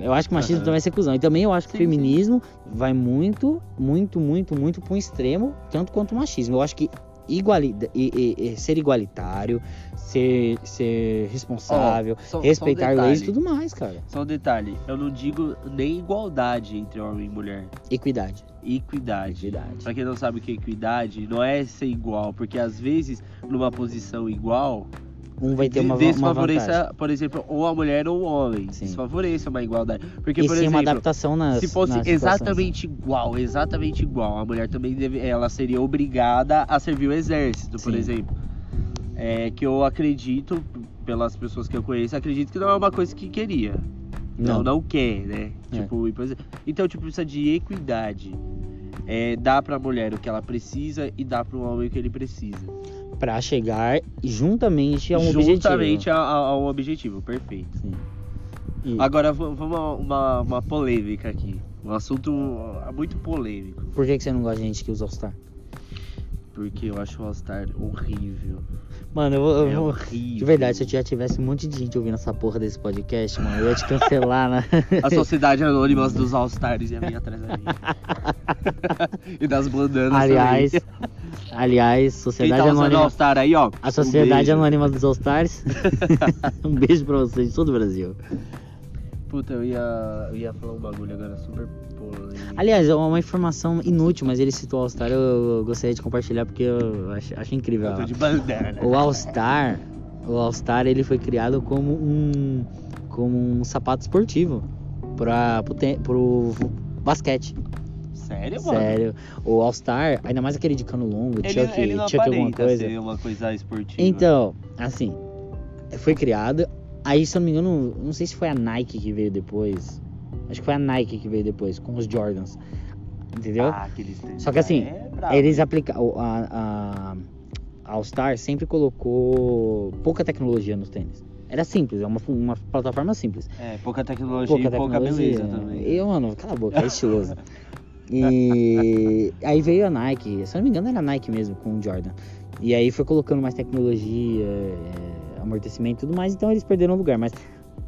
Eu 0.00 0.12
acho 0.12 0.28
que 0.28 0.34
machismo 0.34 0.56
Aham. 0.56 0.64
também 0.64 0.72
vai 0.74 0.80
ser 0.80 0.90
cuzão. 0.90 1.14
E 1.14 1.18
também 1.18 1.42
eu 1.44 1.52
acho 1.52 1.68
que 1.68 1.72
Sim, 1.72 1.78
feminismo 1.78 2.42
vai 2.66 2.92
muito, 2.92 3.62
muito, 3.78 4.18
muito, 4.20 4.54
muito 4.56 4.80
para 4.80 4.94
um 4.94 4.96
extremo, 4.96 5.54
tanto 5.70 5.92
quanto 5.92 6.12
o 6.12 6.16
machismo. 6.16 6.56
Eu 6.56 6.62
acho 6.62 6.74
que 6.74 6.90
iguali 7.26 7.74
e- 7.94 8.34
e- 8.38 8.48
e 8.52 8.56
ser 8.58 8.76
igualitário, 8.76 9.62
ser, 9.96 10.58
ser 10.62 11.28
responsável, 11.28 12.16
Ó, 12.18 12.22
só- 12.22 12.28
só 12.28 12.38
um 12.38 12.42
respeitar 12.42 12.94
leis 12.94 13.22
e 13.22 13.24
tudo 13.24 13.40
mais, 13.40 13.72
cara. 13.72 14.02
Só 14.08 14.22
um 14.22 14.26
detalhe, 14.26 14.76
eu 14.86 14.96
não 14.96 15.08
digo 15.08 15.56
nem 15.70 15.98
igualdade 16.00 16.76
entre 16.76 17.00
homem 17.00 17.26
e 17.26 17.30
mulher. 17.30 17.64
Equidade. 17.90 18.44
Equidade. 18.62 19.46
Equidade. 19.46 19.84
Pra 19.84 19.94
quem 19.94 20.04
não 20.04 20.16
sabe 20.16 20.38
o 20.38 20.40
que 20.40 20.50
é 20.50 20.54
equidade, 20.54 21.26
não 21.26 21.42
é 21.42 21.64
ser 21.64 21.86
igual, 21.86 22.32
porque 22.34 22.58
às 22.58 22.78
vezes, 22.78 23.22
numa 23.48 23.70
posição 23.70 24.28
igual, 24.28 24.86
Um 25.40 25.56
vai 25.56 25.68
ter 25.68 25.80
uma, 25.80 25.94
uma 25.94 25.98
desfavoreça, 25.98 26.66
vantagem. 26.66 26.94
por 26.96 27.10
exemplo, 27.10 27.44
ou 27.48 27.66
a 27.66 27.74
mulher 27.74 28.06
ou 28.06 28.20
o 28.20 28.24
homem. 28.24 28.68
Sim. 28.72 28.86
Desfavorece 28.86 29.48
uma 29.48 29.62
igualdade. 29.62 30.06
Porque, 30.22 30.40
E 30.42 30.46
por 30.46 30.56
sim 30.56 30.68
uma 30.68 30.78
exemplo, 30.78 30.90
adaptação 30.90 31.36
nas 31.36 31.58
se 31.58 31.68
fosse 31.68 31.96
nas 31.98 32.06
exatamente 32.06 32.84
igual, 32.84 33.36
exatamente 33.36 34.02
igual, 34.02 34.38
a 34.38 34.44
mulher 34.44 34.68
também 34.68 34.94
deve, 34.94 35.18
ela 35.18 35.48
seria 35.48 35.80
obrigada 35.80 36.62
a 36.68 36.78
servir 36.78 37.08
o 37.08 37.12
exército, 37.12 37.78
por 37.82 37.92
Sim. 37.92 37.98
exemplo. 37.98 38.36
É 39.16 39.50
que 39.50 39.66
eu 39.66 39.84
acredito, 39.84 40.62
pelas 41.04 41.36
pessoas 41.36 41.68
que 41.68 41.76
eu 41.76 41.82
conheço, 41.82 42.16
acredito 42.16 42.52
que 42.52 42.58
não 42.58 42.68
é 42.68 42.76
uma 42.76 42.90
coisa 42.90 43.14
que 43.14 43.28
queria. 43.28 43.74
Não, 44.36 44.56
Não. 44.56 44.62
não 44.64 44.82
quer, 44.82 45.20
né? 45.26 45.52
É. 45.72 45.76
Tipo, 45.80 46.12
por 46.12 46.22
exemplo, 46.24 46.44
então, 46.66 46.88
tipo, 46.88 47.02
precisa 47.02 47.24
de 47.24 47.50
equidade. 47.50 48.34
É, 49.06 49.36
dá 49.36 49.60
pra 49.60 49.78
mulher 49.78 50.14
o 50.14 50.18
que 50.18 50.28
ela 50.28 50.40
precisa 50.42 51.12
e 51.16 51.24
dá 51.24 51.44
pro 51.44 51.60
homem 51.60 51.88
o 51.88 51.90
que 51.90 51.98
ele 51.98 52.10
precisa. 52.10 52.66
Pra 53.18 53.40
chegar 53.40 54.00
juntamente 54.22 55.14
a 55.14 55.18
Juntamente 55.32 56.08
objetivo. 56.08 56.10
a, 56.10 56.16
a- 56.16 56.36
a 56.48 56.58
um 56.58 56.66
objetivo, 56.66 57.22
perfeito. 57.22 57.78
E 58.84 58.96
Agora 58.98 59.32
vamos 59.32 59.58
a 59.58 59.96
uma, 59.96 60.40
uma 60.42 60.62
polêmica 60.62 61.28
aqui. 61.30 61.60
Um 61.82 61.92
assunto 61.92 62.32
muito 62.94 63.16
polêmico. 63.18 63.82
por 63.94 64.04
que, 64.06 64.16
que 64.18 64.24
você 64.24 64.32
não 64.32 64.42
gosta 64.42 64.60
de 64.60 64.66
gente 64.66 64.84
que 64.84 64.90
usa 64.90 65.04
All-Star? 65.04 65.34
Porque 66.54 66.86
eu 66.86 67.00
acho 67.00 67.20
o 67.20 67.26
All-Star 67.26 67.66
horrível. 67.74 68.62
Mano, 69.12 69.36
eu, 69.36 69.42
eu 69.42 69.68
É 69.68 69.78
horrível. 69.78 70.38
De 70.38 70.44
verdade, 70.44 70.76
se 70.76 70.84
eu 70.84 70.88
já 70.88 71.02
tivesse 71.02 71.40
um 71.40 71.44
monte 71.44 71.66
de 71.66 71.76
gente 71.76 71.98
ouvindo 71.98 72.14
essa 72.14 72.32
porra 72.32 72.60
desse 72.60 72.78
podcast, 72.78 73.40
mano, 73.40 73.58
eu 73.58 73.68
ia 73.70 73.74
te 73.74 73.84
cancelar, 73.86 74.48
né? 74.48 74.64
A 75.02 75.10
Sociedade 75.10 75.64
Anônima 75.64 76.08
dos 76.08 76.32
All-Stars 76.32 76.92
ia 76.92 77.00
vir 77.00 77.16
atrás 77.16 77.40
da 77.40 77.48
gente. 77.48 77.64
e 79.40 79.46
das 79.48 79.66
bandanas 79.66 80.20
aliás, 80.20 80.72
também. 80.72 81.10
aliás, 81.50 82.14
Quem 82.14 82.22
Sociedade 82.22 82.62
tá 82.62 82.68
usando 82.68 82.78
Anônima. 82.78 83.00
All-Star 83.02 83.38
aí, 83.38 83.54
ó. 83.54 83.70
A 83.82 83.90
Sociedade 83.90 84.50
um. 84.50 84.54
Anônima 84.54 84.88
dos 84.88 85.02
All-Stars. 85.02 85.64
um 86.64 86.74
beijo 86.74 87.04
pra 87.04 87.18
vocês 87.18 87.48
de 87.48 87.54
todo 87.54 87.70
o 87.70 87.72
Brasil. 87.72 88.14
Puta, 89.34 89.52
eu 89.54 89.64
ia, 89.64 90.28
eu 90.30 90.36
ia 90.36 90.52
falar 90.52 90.74
um 90.74 90.78
bagulho 90.78 91.12
agora 91.12 91.36
super 91.36 91.66
polêmico. 91.98 92.54
Aliás, 92.56 92.88
é 92.88 92.94
uma 92.94 93.18
informação 93.18 93.80
inútil, 93.82 94.24
mas 94.28 94.38
ele 94.38 94.52
citou 94.52 94.78
o 94.78 94.82
All-Star, 94.84 95.10
eu, 95.10 95.18
eu 95.58 95.64
gostaria 95.64 95.92
de 95.92 96.00
compartilhar 96.00 96.46
porque 96.46 96.62
eu 96.62 97.10
acho, 97.10 97.34
acho 97.36 97.52
incrível. 97.52 97.88
Eu 97.88 97.96
tô 97.96 98.04
de 98.04 98.14
bandana. 98.14 98.78
O 98.80 98.94
All-Star, 98.94 99.80
o 100.24 100.36
All-Star 100.36 100.86
ele 100.86 101.02
foi 101.02 101.18
criado 101.18 101.60
como 101.60 101.94
um 101.94 102.64
como 103.08 103.36
um 103.36 103.64
sapato 103.64 104.02
esportivo 104.02 104.62
para 105.16 105.64
pro, 105.64 105.74
te- 105.74 105.98
pro 106.00 106.52
basquete. 107.02 107.56
Sério, 108.12 108.62
mano? 108.64 108.78
Sério. 108.78 109.14
O 109.44 109.60
All-Star, 109.60 110.20
ainda 110.22 110.40
mais 110.40 110.54
aquele 110.54 110.76
de 110.76 110.84
cano 110.84 111.06
longo, 111.08 111.40
Ele, 111.42 111.48
Chuck, 111.66 111.80
ele 111.80 111.94
não 111.96 112.06
Chuck 112.06 112.20
alguma 112.28 112.52
coisa. 112.52 112.86
ser 112.86 113.00
uma 113.00 113.18
coisa 113.18 113.52
esportiva. 113.52 114.00
Então, 114.00 114.54
assim, 114.78 115.12
foi 115.98 116.14
criado, 116.14 116.68
aí 117.04 117.26
se 117.26 117.36
eu 117.36 117.40
não 117.40 117.44
me 117.46 117.52
engano, 117.52 117.94
não 118.02 118.12
sei 118.12 118.26
se 118.26 118.34
foi 118.34 118.48
a 118.48 118.54
Nike 118.54 118.98
que 118.98 119.12
veio 119.12 119.30
depois. 119.30 120.00
Acho 120.50 120.60
que 120.60 120.64
foi 120.64 120.74
a 120.74 120.78
Nike 120.78 121.18
que 121.18 121.28
veio 121.28 121.44
depois 121.44 121.78
com 121.78 121.94
os 121.94 122.06
Jordans. 122.06 122.58
Entendeu? 123.36 123.66
Ah, 123.66 123.84
aqueles 123.84 124.20
Só 124.38 124.52
que 124.52 124.58
assim, 124.58 124.84
é. 124.84 125.10
Eles 125.32 125.58
aplicaram. 125.58 126.14
A, 126.18 127.16
a 127.84 127.92
All 127.92 128.02
Star 128.04 128.38
sempre 128.38 128.66
colocou 128.66 129.92
pouca 130.02 130.24
tecnologia 130.24 130.76
nos 130.76 130.88
tênis. 130.88 131.22
Era 131.48 131.64
simples, 131.64 132.00
é 132.00 132.06
uma, 132.06 132.20
uma 132.26 132.56
plataforma 132.72 133.12
simples. 133.14 133.48
É, 133.60 133.76
pouca 133.84 134.02
tecnologia 134.02 134.46
Pouca 134.56 134.68
e 134.68 134.78
pouca 134.78 135.00
tecnologia. 135.00 135.38
beleza 135.38 135.48
também. 135.48 135.82
Eu, 135.82 136.06
mano, 136.08 136.34
cala 136.34 136.54
a 136.54 136.56
boca, 136.56 136.80
é 136.80 136.86
estiloso. 136.86 137.34
E 138.10 139.32
aí 139.44 139.60
veio 139.60 139.86
a 139.86 139.90
Nike, 139.90 140.46
se 140.46 140.56
eu 140.56 140.58
não 140.60 140.64
me 140.64 140.70
engano 140.70 140.88
era 140.88 140.98
a 140.98 141.02
Nike 141.02 141.30
mesmo, 141.30 141.54
com 141.56 141.78
o 141.78 141.82
Jordan. 141.82 142.10
E 142.60 142.74
aí 142.74 142.90
foi 142.90 143.04
colocando 143.04 143.42
mais 143.42 143.54
tecnologia, 143.54 144.44
é, 144.44 144.76
amortecimento 145.44 146.04
e 146.04 146.06
tudo 146.08 146.16
mais, 146.16 146.34
então 146.34 146.50
eles 146.50 146.64
perderam 146.64 146.94
o 146.94 146.96
lugar. 146.96 147.16
Mas 147.18 147.32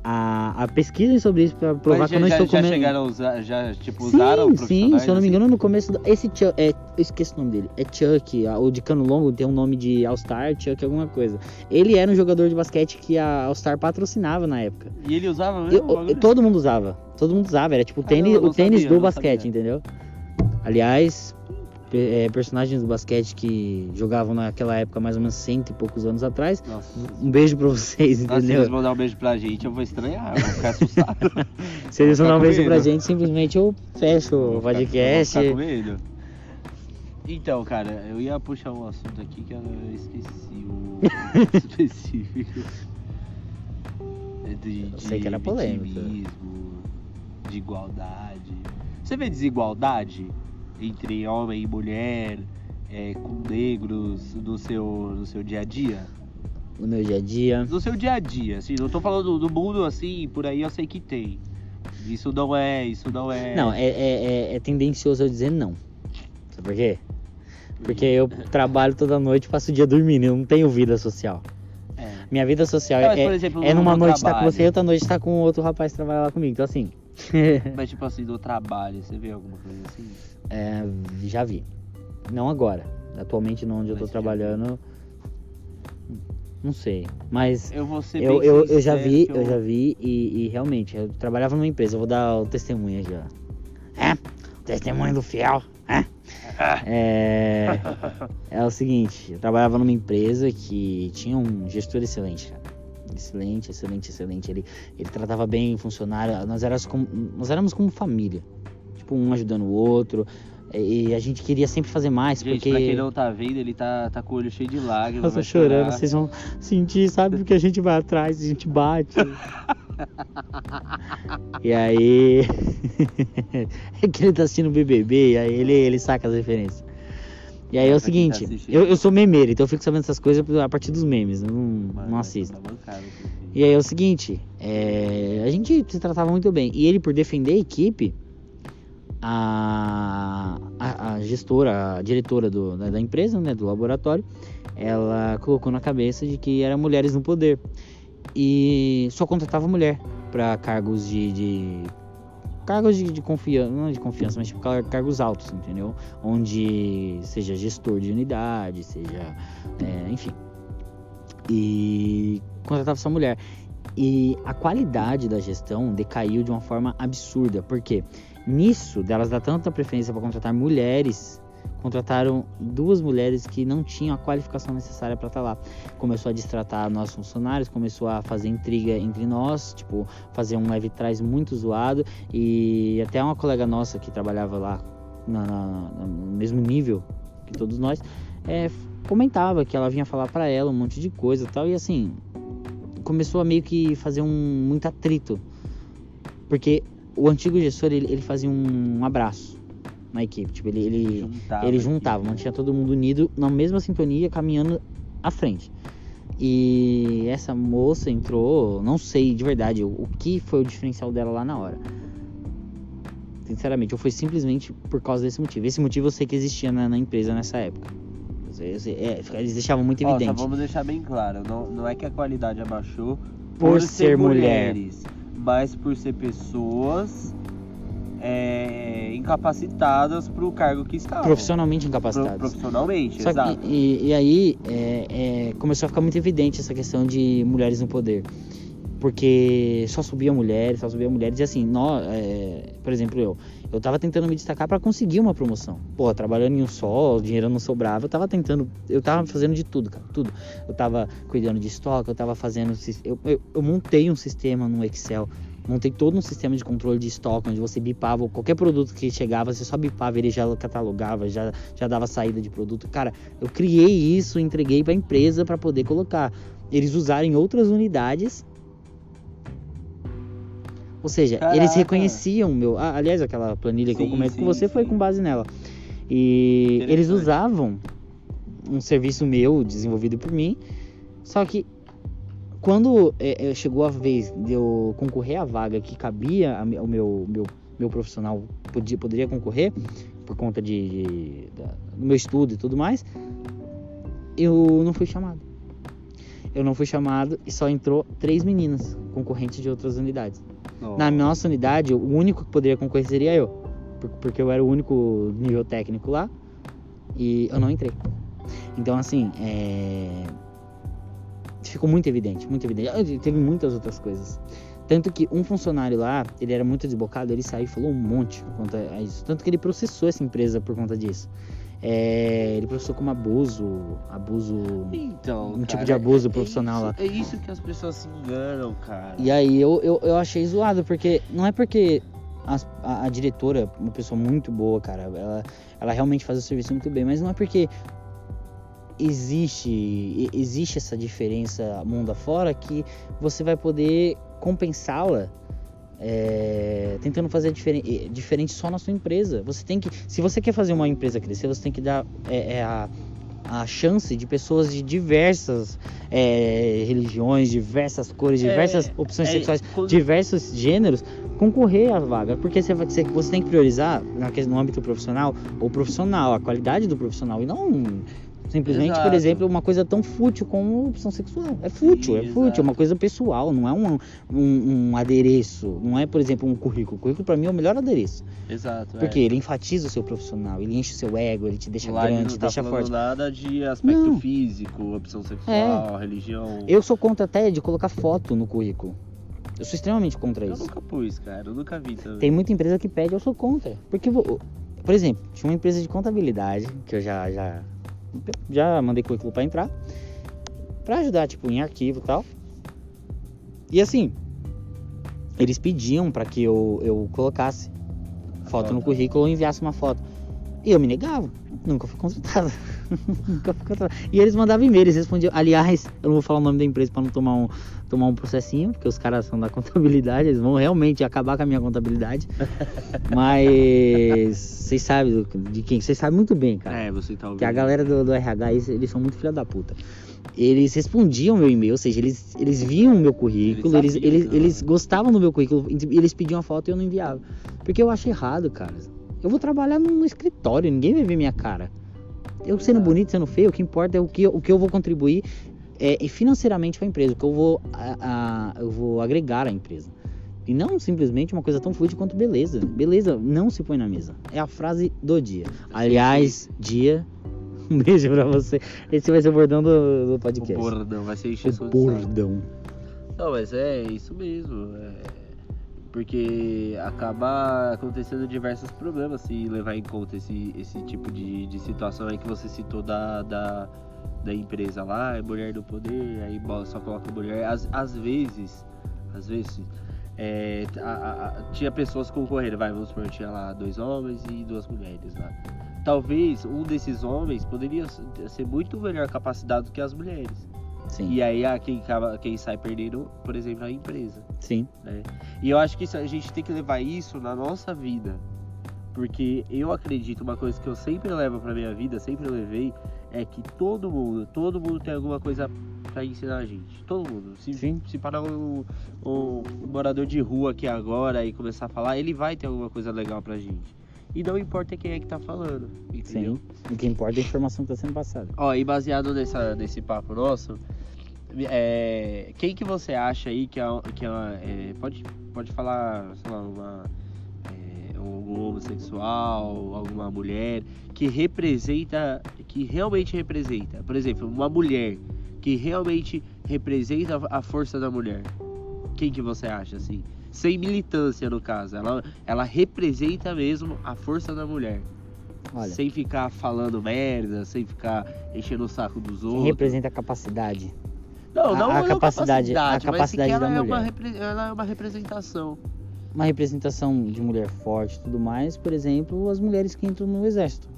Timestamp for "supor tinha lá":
482.91-483.55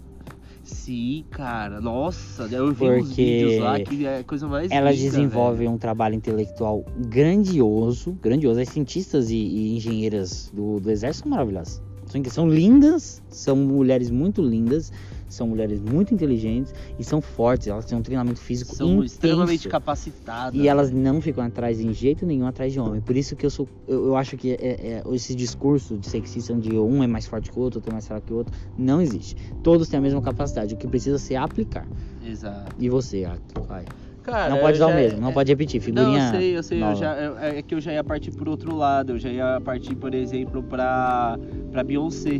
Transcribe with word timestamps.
Sim, 0.68 1.24
cara. 1.30 1.80
Nossa, 1.80 2.42
eu 2.50 2.72
vi 2.72 2.90
uns 2.90 3.08
Porque 3.08 3.22
vídeos 3.22 3.58
lá 3.58 3.80
que 3.80 4.06
é 4.06 4.18
a 4.18 4.24
coisa 4.24 4.46
mais 4.46 4.70
Elas 4.70 4.96
linda, 4.96 5.10
desenvolvem 5.10 5.58
velho. 5.60 5.70
um 5.72 5.78
trabalho 5.78 6.14
intelectual 6.14 6.84
grandioso, 7.06 8.12
grandioso. 8.22 8.60
As 8.60 8.68
cientistas 8.68 9.30
e, 9.30 9.36
e 9.36 9.76
engenheiras 9.76 10.50
do, 10.54 10.78
do 10.78 10.90
exército 10.90 11.24
são 11.24 11.30
maravilhosas. 11.30 11.82
São, 12.06 12.24
são 12.24 12.48
lindas, 12.48 13.22
são 13.28 13.56
mulheres 13.56 14.10
muito 14.10 14.42
lindas, 14.42 14.92
são 15.28 15.46
mulheres 15.48 15.80
muito 15.80 16.14
inteligentes 16.14 16.74
e 16.98 17.04
são 17.04 17.20
fortes. 17.20 17.68
Elas 17.68 17.84
têm 17.84 17.96
um 17.98 18.02
treinamento 18.02 18.40
físico 18.40 18.74
São 18.74 18.88
intenso. 18.94 19.04
extremamente 19.06 19.68
capacitadas. 19.68 20.60
E 20.60 20.66
elas 20.68 20.90
não 20.90 21.20
ficam 21.20 21.44
atrás 21.44 21.80
em 21.80 21.92
jeito 21.92 22.24
nenhum 22.26 22.46
atrás 22.46 22.72
de 22.72 22.80
homem. 22.80 23.00
Por 23.00 23.16
isso 23.16 23.36
que 23.36 23.44
eu 23.46 23.50
sou. 23.50 23.68
Eu, 23.86 24.06
eu 24.06 24.16
acho 24.16 24.36
que 24.36 24.52
é, 24.52 24.56
é- 24.60 25.02
esse 25.14 25.34
discurso 25.34 25.96
de 25.98 26.08
sexista 26.08 26.52
onde 26.52 26.76
um 26.78 27.02
é 27.02 27.06
mais 27.06 27.26
forte 27.26 27.50
que 27.50 27.58
o 27.58 27.62
outro, 27.62 27.78
outro 27.78 27.90
é 27.90 27.92
mais 27.92 28.06
fraco 28.06 28.26
que 28.26 28.32
o 28.32 28.36
outro, 28.36 28.52
não 28.76 29.00
existe. 29.00 29.36
Todos 29.62 29.88
têm 29.88 29.98
a 29.98 30.02
mesma 30.02 30.20
capacidade. 30.22 30.74
O 30.74 30.76
que 30.76 30.86
precisa 30.86 31.18
ser 31.18 31.36
aplicar. 31.36 31.86
Exato. 32.24 32.74
E 32.78 32.88
você, 32.88 33.26
vai. 33.66 33.84
Cara, 34.22 34.50
não 34.50 34.58
pode 34.60 34.76
eu 34.78 34.80
dar 34.80 34.88
o 34.88 34.90
já- 34.90 34.96
mesmo, 34.96 35.20
não 35.22 35.30
é- 35.30 35.32
pode 35.32 35.50
repetir. 35.50 35.80
Não, 35.80 36.02
Figurinha. 36.04 36.26
eu 36.26 36.30
sei, 36.30 36.56
eu 36.58 36.62
sei. 36.62 36.82
Eu 36.82 36.94
já, 36.96 37.16
eu- 37.16 37.38
é 37.38 37.62
que 37.62 37.74
eu 37.74 37.80
já 37.80 37.92
ia 37.94 38.04
partir 38.04 38.30
por 38.32 38.46
outro 38.48 38.76
lado. 38.76 39.12
Eu 39.12 39.18
já 39.18 39.30
ia 39.30 39.60
partir, 39.64 39.94
por 39.96 40.14
exemplo, 40.14 40.62
pra, 40.62 41.38
pra 41.72 41.82
Beyoncé. 41.82 42.38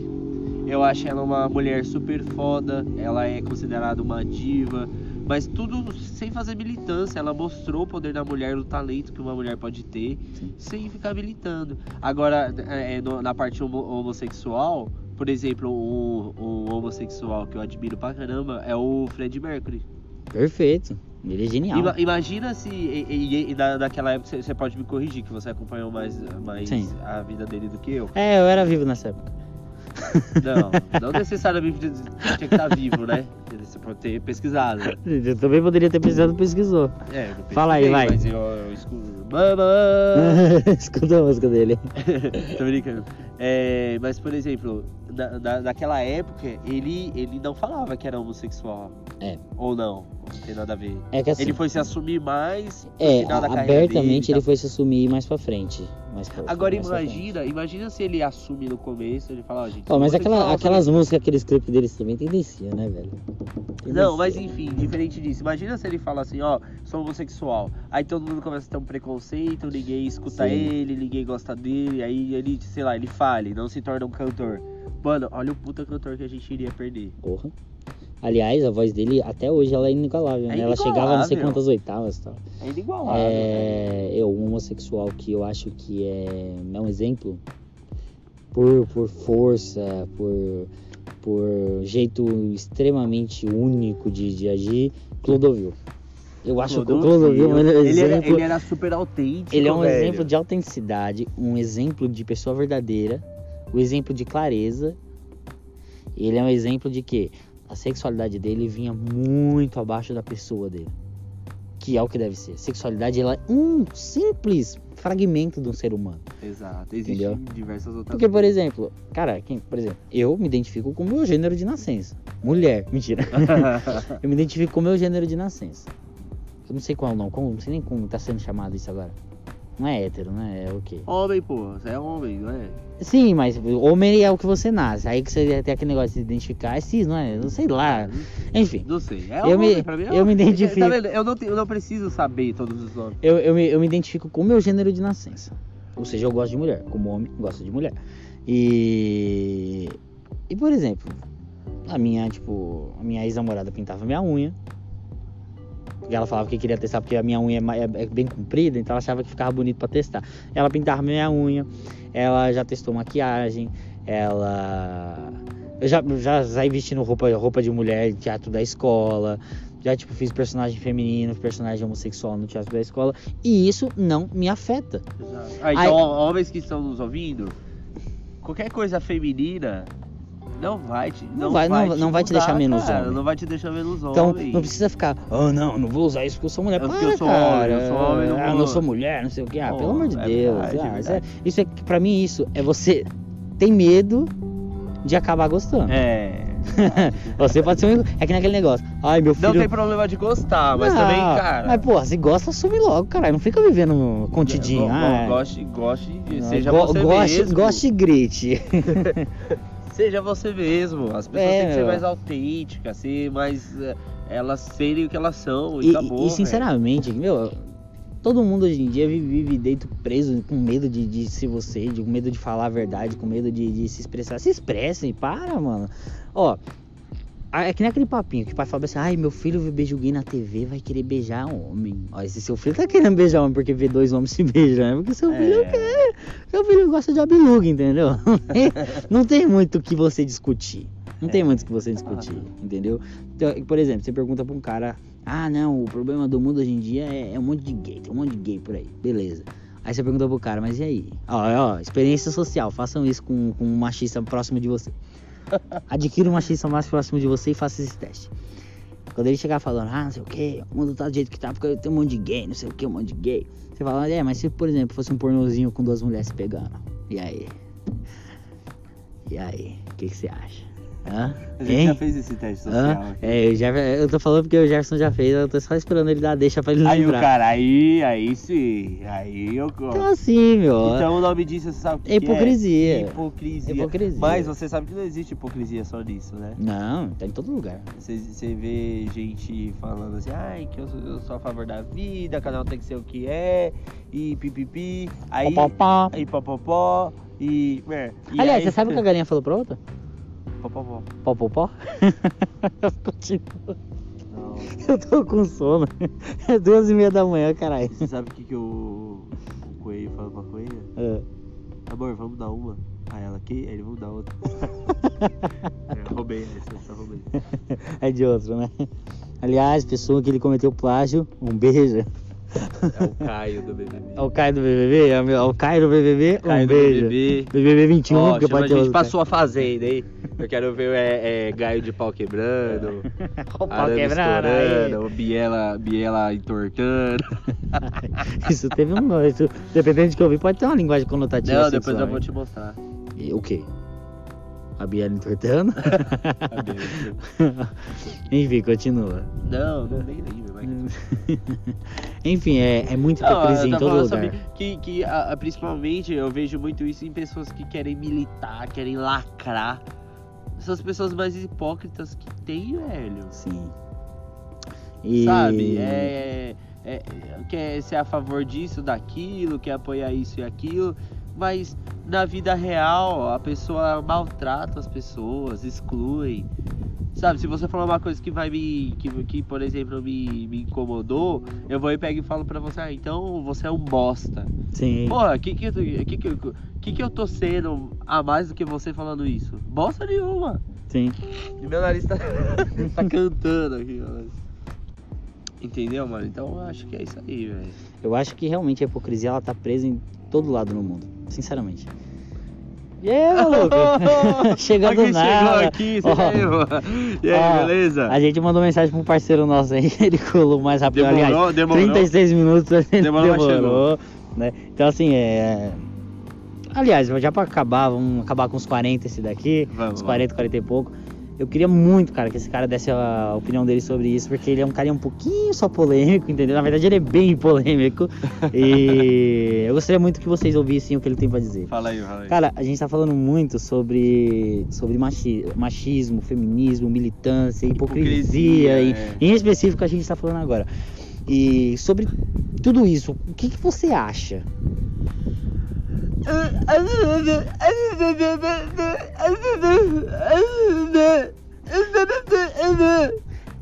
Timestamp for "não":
30.43-31.01, 31.01-31.13, 47.39-47.55, 49.77-50.07, 50.33-50.41, 63.87-64.17, 73.55-73.69, 81.19-81.25, 126.75-126.81, 127.17-127.31, 127.53-127.61, 129.79-129.87, 132.39-132.51, 137.07-137.17, 138.89-138.99, 141.23-141.35, 141.55-141.65, 173.97-174.29, 180.61-180.79, 181.37-181.51, 181.69-181.97, 181.97-182.11, 183.15-183.23, 184.53-184.61, 185.53-185.79, 185.79-185.89, 188.29-188.37, 188.55-188.67, 189.23-189.31, 199.49-199.59, 200.93-201.01, 203.35-203.39, 206.31-206.49, 239.11-239.25, 241.21-241.29, 245.51-245.83, 260.05-260.11, 262.47-262.55, 284.95-285.03, 286.59-287.11, 304.33-304.55, 341.63-341.71, 349.51-349.87, 349.87-350.03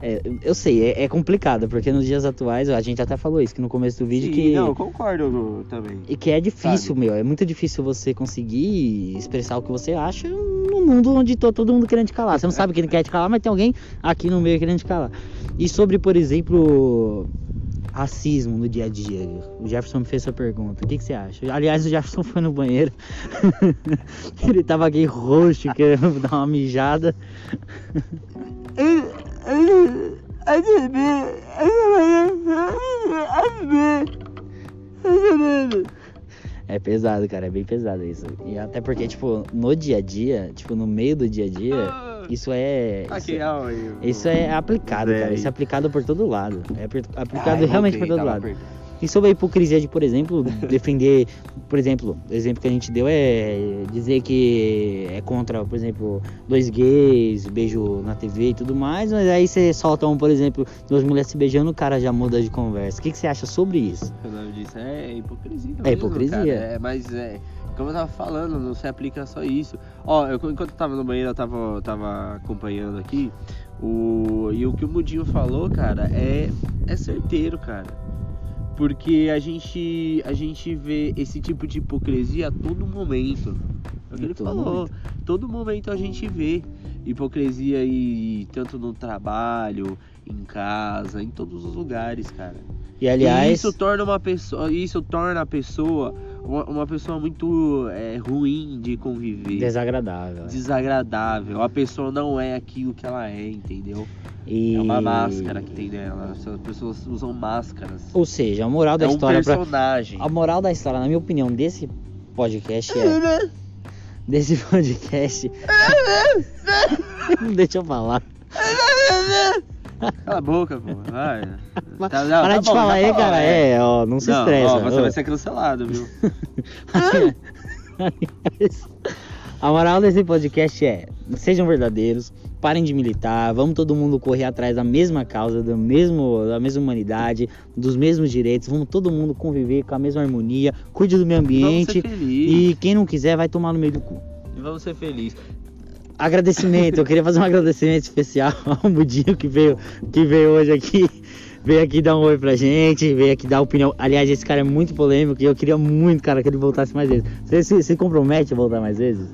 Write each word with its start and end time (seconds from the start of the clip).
É, 0.03 0.21
eu 0.43 0.55
sei, 0.55 0.91
é, 0.91 1.05
é 1.05 1.09
complicado, 1.09 1.69
porque 1.69 1.91
nos 1.91 2.05
dias 2.05 2.25
atuais, 2.25 2.69
a 2.69 2.81
gente 2.81 3.01
até 3.01 3.17
falou 3.17 3.41
isso 3.41 3.55
que 3.55 3.61
no 3.63 3.69
começo 3.69 3.99
do 3.99 4.07
vídeo, 4.07 4.29
Sim, 4.29 4.35
que, 4.35 4.55
Não, 4.55 4.69
eu 4.69 4.75
concordo 4.75 5.65
também. 5.71 6.03
e 6.07 6.17
que 6.17 6.31
é 6.31 6.41
difícil, 6.41 6.95
Sabe? 6.95 7.01
meu, 7.01 7.15
é 7.15 7.23
muito 7.23 7.47
difícil 7.47 7.83
você 7.83 8.13
conseguir 8.13 9.17
expressar 9.17 9.57
o 9.57 9.63
que 9.63 9.71
você 9.71 9.95
acha 9.95 10.29
num 10.29 10.85
mundo 10.87 11.15
onde 11.15 11.35
tá 11.35 11.51
todo 11.51 11.73
mundo 11.73 11.87
querendo 11.87 12.09
te 12.09 12.13
calar. 12.13 12.39
Você 12.39 12.47
não 12.47 12.53
sabe 12.53 12.75
quem 12.75 12.87
quer 12.87 13.03
te 13.03 13.11
calar, 13.11 13.31
mas 13.31 13.41
tem 13.41 13.49
alguém 13.51 13.75
aqui 14.03 14.29
no 14.29 14.41
meio 14.41 14.59
querendo 14.59 14.79
te 14.79 14.85
calar. 14.85 15.11
E 15.59 15.69
sobre, 15.69 15.99
por 15.99 16.15
exemplo, 16.15 17.27
racismo 17.97 18.59
no 18.59 18.69
dia 18.69 18.85
a 18.85 18.89
dia. 18.89 19.27
O 19.59 19.67
Jefferson 19.67 20.01
me 20.01 20.05
fez 20.05 20.23
essa 20.23 20.33
pergunta. 20.33 20.85
O 20.85 20.89
que, 20.89 20.99
que 20.99 21.05
você 21.05 21.15
acha? 21.15 21.53
Aliás, 21.53 21.87
o 21.87 21.89
Jefferson 21.89 22.23
foi 22.23 22.43
no 22.43 22.53
banheiro. 22.53 22.93
Ele 24.47 24.63
tava 24.63 24.87
aqui 24.87 25.07
roxo, 25.07 25.73
querendo 25.73 26.21
dar 26.21 26.37
uma 26.37 26.47
mijada. 26.47 27.17
É 36.69 36.79
pesado, 36.79 37.29
cara, 37.29 37.47
é 37.47 37.51
bem 37.51 37.65
pesado 37.65 38.03
isso. 38.05 38.27
E 38.45 38.59
até 38.59 38.81
porque, 38.81 39.07
tipo, 39.07 39.45
no 39.53 39.75
dia 39.77 39.99
a 39.99 40.01
dia, 40.01 40.51
tipo, 40.55 40.75
no 40.75 40.87
meio 40.87 41.15
do 41.15 41.29
dia 41.29 41.45
a 41.45 41.49
dia, 41.49 41.95
isso 42.29 42.51
é. 42.53 43.05
Isso, 43.05 43.31
o- 44.03 44.09
isso 44.09 44.29
é 44.29 44.53
aplicado, 44.53 45.13
cara. 45.13 45.33
Isso 45.35 45.47
é 45.47 45.49
aplicado 45.49 45.89
por 45.89 46.03
todo 46.05 46.27
lado. 46.27 46.63
É 46.77 46.85
apli- 46.85 47.05
aplicado 47.15 47.61
Ai, 47.63 47.67
realmente 47.67 47.97
voltei, 47.97 47.99
por 48.01 48.09
todo 48.09 48.27
lado. 48.27 48.57
E 49.01 49.09
sobre 49.09 49.29
a 49.29 49.33
hipocrisia 49.33 49.81
de, 49.81 49.89
por 49.89 50.03
exemplo, 50.03 50.43
defender, 50.69 51.27
por 51.69 51.79
exemplo, 51.79 52.17
o 52.29 52.33
exemplo 52.33 52.63
que 52.63 52.69
a 52.69 52.71
gente 52.71 52.91
deu 52.91 53.07
é 53.09 53.83
dizer 53.93 54.23
que 54.23 55.07
é 55.11 55.21
contra, 55.21 55.65
por 55.65 55.77
exemplo, 55.77 56.23
dois 56.49 56.71
gays, 56.71 57.47
beijo 57.47 58.03
na 58.03 58.15
TV 58.15 58.51
e 58.51 58.55
tudo 58.55 58.75
mais, 58.75 59.13
mas 59.13 59.29
aí 59.29 59.47
você 59.47 59.73
solta 59.73 60.07
um, 60.07 60.17
por 60.17 60.31
exemplo, 60.31 60.67
duas 60.89 61.05
mulheres 61.05 61.31
se 61.31 61.37
beijando, 61.37 61.71
o 61.71 61.75
cara 61.75 62.01
já 62.01 62.13
muda 62.13 62.41
de 62.41 62.51
conversa. 62.51 62.99
O 63.01 63.03
que, 63.03 63.11
que 63.11 63.19
você 63.19 63.27
acha 63.27 63.47
sobre 63.47 63.79
isso? 63.79 64.13
O 64.25 64.29
nome 64.29 64.53
disso 64.53 64.79
é 64.79 65.13
hipocrisia. 65.13 65.75
É 65.79 65.83
mesmo, 65.83 66.07
hipocrisia. 66.07 66.39
cara. 66.39 66.51
É, 66.51 66.79
mas 66.79 67.13
é. 67.13 67.41
Como 67.77 67.91
eu 67.91 67.93
tava 67.93 68.09
falando, 68.09 68.59
não 68.59 68.73
se 68.73 68.89
aplica 68.89 69.27
só 69.27 69.45
isso. 69.45 69.79
Ó, 70.07 70.27
eu, 70.27 70.37
enquanto 70.37 70.71
eu 70.71 70.77
tava 70.77 70.97
no 70.97 71.05
banheiro, 71.05 71.29
eu 71.29 71.35
tava, 71.35 71.83
tava 71.83 72.37
acompanhando 72.37 72.99
aqui. 72.99 73.31
O, 73.83 74.51
e 74.53 74.65
o 74.65 74.73
que 74.73 74.87
o 74.87 74.89
Mudinho 74.89 75.27
falou, 75.27 75.69
cara, 75.69 76.11
é, 76.11 76.49
é 76.87 76.97
certeiro, 76.97 77.59
cara. 77.59 77.87
Porque 78.77 79.31
a 79.35 79.39
gente, 79.39 80.23
a 80.25 80.33
gente 80.33 80.75
vê 80.75 81.15
esse 81.17 81.41
tipo 81.41 81.67
de 81.67 81.79
hipocrisia 81.79 82.49
a 82.49 82.51
todo 82.51 82.87
momento. 82.87 83.57
É 84.11 84.15
o 84.15 84.19
que 84.19 84.25
ele 84.25 84.35
falou. 84.35 84.65
momento. 84.65 84.93
Todo 85.25 85.49
momento 85.49 85.91
a 85.91 85.97
gente 85.97 86.29
vê 86.29 86.63
hipocrisia 87.05 87.79
aí, 87.79 88.47
tanto 88.53 88.79
no 88.79 88.93
trabalho, 88.93 89.97
em 90.27 90.45
casa, 90.45 91.23
em 91.23 91.31
todos 91.31 91.65
os 91.65 91.75
lugares, 91.75 92.31
cara. 92.31 92.57
E 93.01 93.09
aliás, 93.09 93.51
E 93.51 93.55
isso 93.55 93.73
torna 93.73 94.05
uma 94.05 94.19
pessoa, 94.19 94.73
isso 94.73 95.01
torna 95.03 95.41
a 95.41 95.47
pessoa 95.47 96.15
uma, 96.47 96.65
uma 96.65 96.87
pessoa 96.87 97.19
muito 97.19 97.89
é, 97.91 98.17
ruim 98.17 98.81
de 98.81 98.97
conviver, 98.97 99.59
desagradável. 99.59 100.45
é. 100.45 100.47
desagradável. 100.47 101.63
A 101.63 101.69
pessoa 101.69 102.13
não 102.13 102.41
é 102.41 102.55
aquilo 102.55 102.95
que 102.95 103.05
ela 103.05 103.29
é, 103.29 103.49
entendeu? 103.49 104.07
E... 104.47 104.77
É 104.77 104.81
uma 104.81 105.01
máscara 105.01 105.61
que 105.61 105.73
tem 105.73 105.89
nela. 105.91 106.31
As 106.31 106.61
pessoas 106.61 107.05
usam 107.07 107.33
máscaras. 107.33 108.03
Ou 108.15 108.25
seja, 108.25 108.65
a 108.65 108.69
moral 108.69 108.97
da 108.97 109.07
é 109.07 109.09
um 109.09 109.13
história 109.13 109.43
pra... 109.43 109.57
personagem. 109.57 110.19
A 110.21 110.29
moral 110.29 110.63
da 110.63 110.71
história, 110.71 111.01
na 111.01 111.07
minha 111.07 111.19
opinião, 111.19 111.51
desse 111.51 111.89
podcast 112.35 112.93
é. 112.97 113.51
desse 114.27 114.57
podcast. 114.57 115.51
Deixa 117.55 117.79
eu 117.79 117.85
falar. 117.85 118.23
Cala 120.25 120.39
a 120.39 120.41
boca, 120.41 120.81
pô. 120.81 120.95
Vai. 121.11 121.43
Mas- 121.99 122.11
Tá- 122.11 122.25
não, 122.25 122.43
Para 122.43 122.55
tá 122.55 122.61
de 122.61 122.67
bom, 122.67 122.73
falar 122.75 122.87
tá 122.89 122.93
aí, 122.95 123.07
bom, 123.13 123.19
cara. 123.19 123.41
É, 123.41 123.81
ó, 123.81 124.07
não 124.07 124.21
se 124.21 124.31
Não, 124.31 124.41
estressa. 124.41 124.75
ó, 124.75 124.81
você 124.81 125.01
vai 125.01 125.11
ser 125.13 125.25
cancelado, 125.25 125.87
viu? 125.87 126.07
A 129.61 129.71
moral 129.71 130.01
desse 130.03 130.23
podcast 130.23 130.85
é: 130.85 131.07
sejam 131.37 131.67
verdadeiros, 131.67 132.31
parem 132.61 132.85
de 132.85 132.93
militar, 132.93 133.55
vamos 133.55 133.75
todo 133.75 133.95
mundo 133.95 134.21
correr 134.21 134.45
atrás 134.45 134.77
da 134.77 134.85
mesma 134.85 135.25
causa, 135.25 135.63
do 135.63 135.77
mesmo, 135.77 136.45
da 136.47 136.61
mesma 136.61 136.83
humanidade, 136.83 137.49
dos 137.75 137.97
mesmos 137.97 138.31
direitos, 138.31 138.69
vamos 138.69 138.87
todo 138.91 139.11
mundo 139.11 139.35
conviver 139.35 139.83
com 139.83 139.95
a 139.95 139.99
mesma 139.99 140.21
harmonia, 140.23 140.75
cuide 140.93 141.17
do 141.17 141.25
meio 141.25 141.41
ambiente 141.41 142.03
e 142.21 142.77
quem 142.81 142.95
não 142.95 143.07
quiser 143.07 143.35
vai 143.37 143.49
tomar 143.49 143.73
no 143.73 143.79
meio 143.79 143.93
do 143.93 144.01
cu. 144.01 144.21
E 144.57 144.61
vamos 144.61 144.83
ser 144.83 144.95
felizes. 144.95 145.39
Agradecimento, 146.19 146.99
eu 146.99 147.05
queria 147.05 147.23
fazer 147.23 147.41
um 147.41 147.43
agradecimento 147.43 148.05
especial 148.05 148.53
ao 148.83 148.91
Mudinho 148.91 149.37
que 149.37 149.49
veio, 149.49 149.77
que 150.11 150.25
veio 150.25 150.51
hoje 150.51 150.73
aqui 150.73 151.11
veio 151.67 151.83
aqui 151.83 152.01
dar 152.01 152.17
um 152.17 152.21
oi 152.21 152.39
pra 152.39 152.55
gente, 152.55 153.13
veio 153.13 153.33
aqui 153.33 153.45
dar 153.45 153.61
opinião. 153.61 153.93
Aliás, 153.99 154.31
esse 154.31 154.47
cara 154.47 154.61
é 154.61 154.65
muito 154.65 154.95
polêmico 154.95 155.43
e 155.43 155.45
eu 155.45 155.55
queria 155.55 155.77
muito, 155.77 156.23
cara, 156.23 156.41
que 156.41 156.49
ele 156.49 156.57
voltasse 156.57 156.95
mais 156.95 157.09
vezes. 157.09 157.25
Você 157.45 157.63
se, 157.65 157.83
se 157.83 157.97
compromete 157.97 158.55
a 158.55 158.57
voltar 158.57 158.81
mais 158.81 158.99
vezes? 158.99 159.29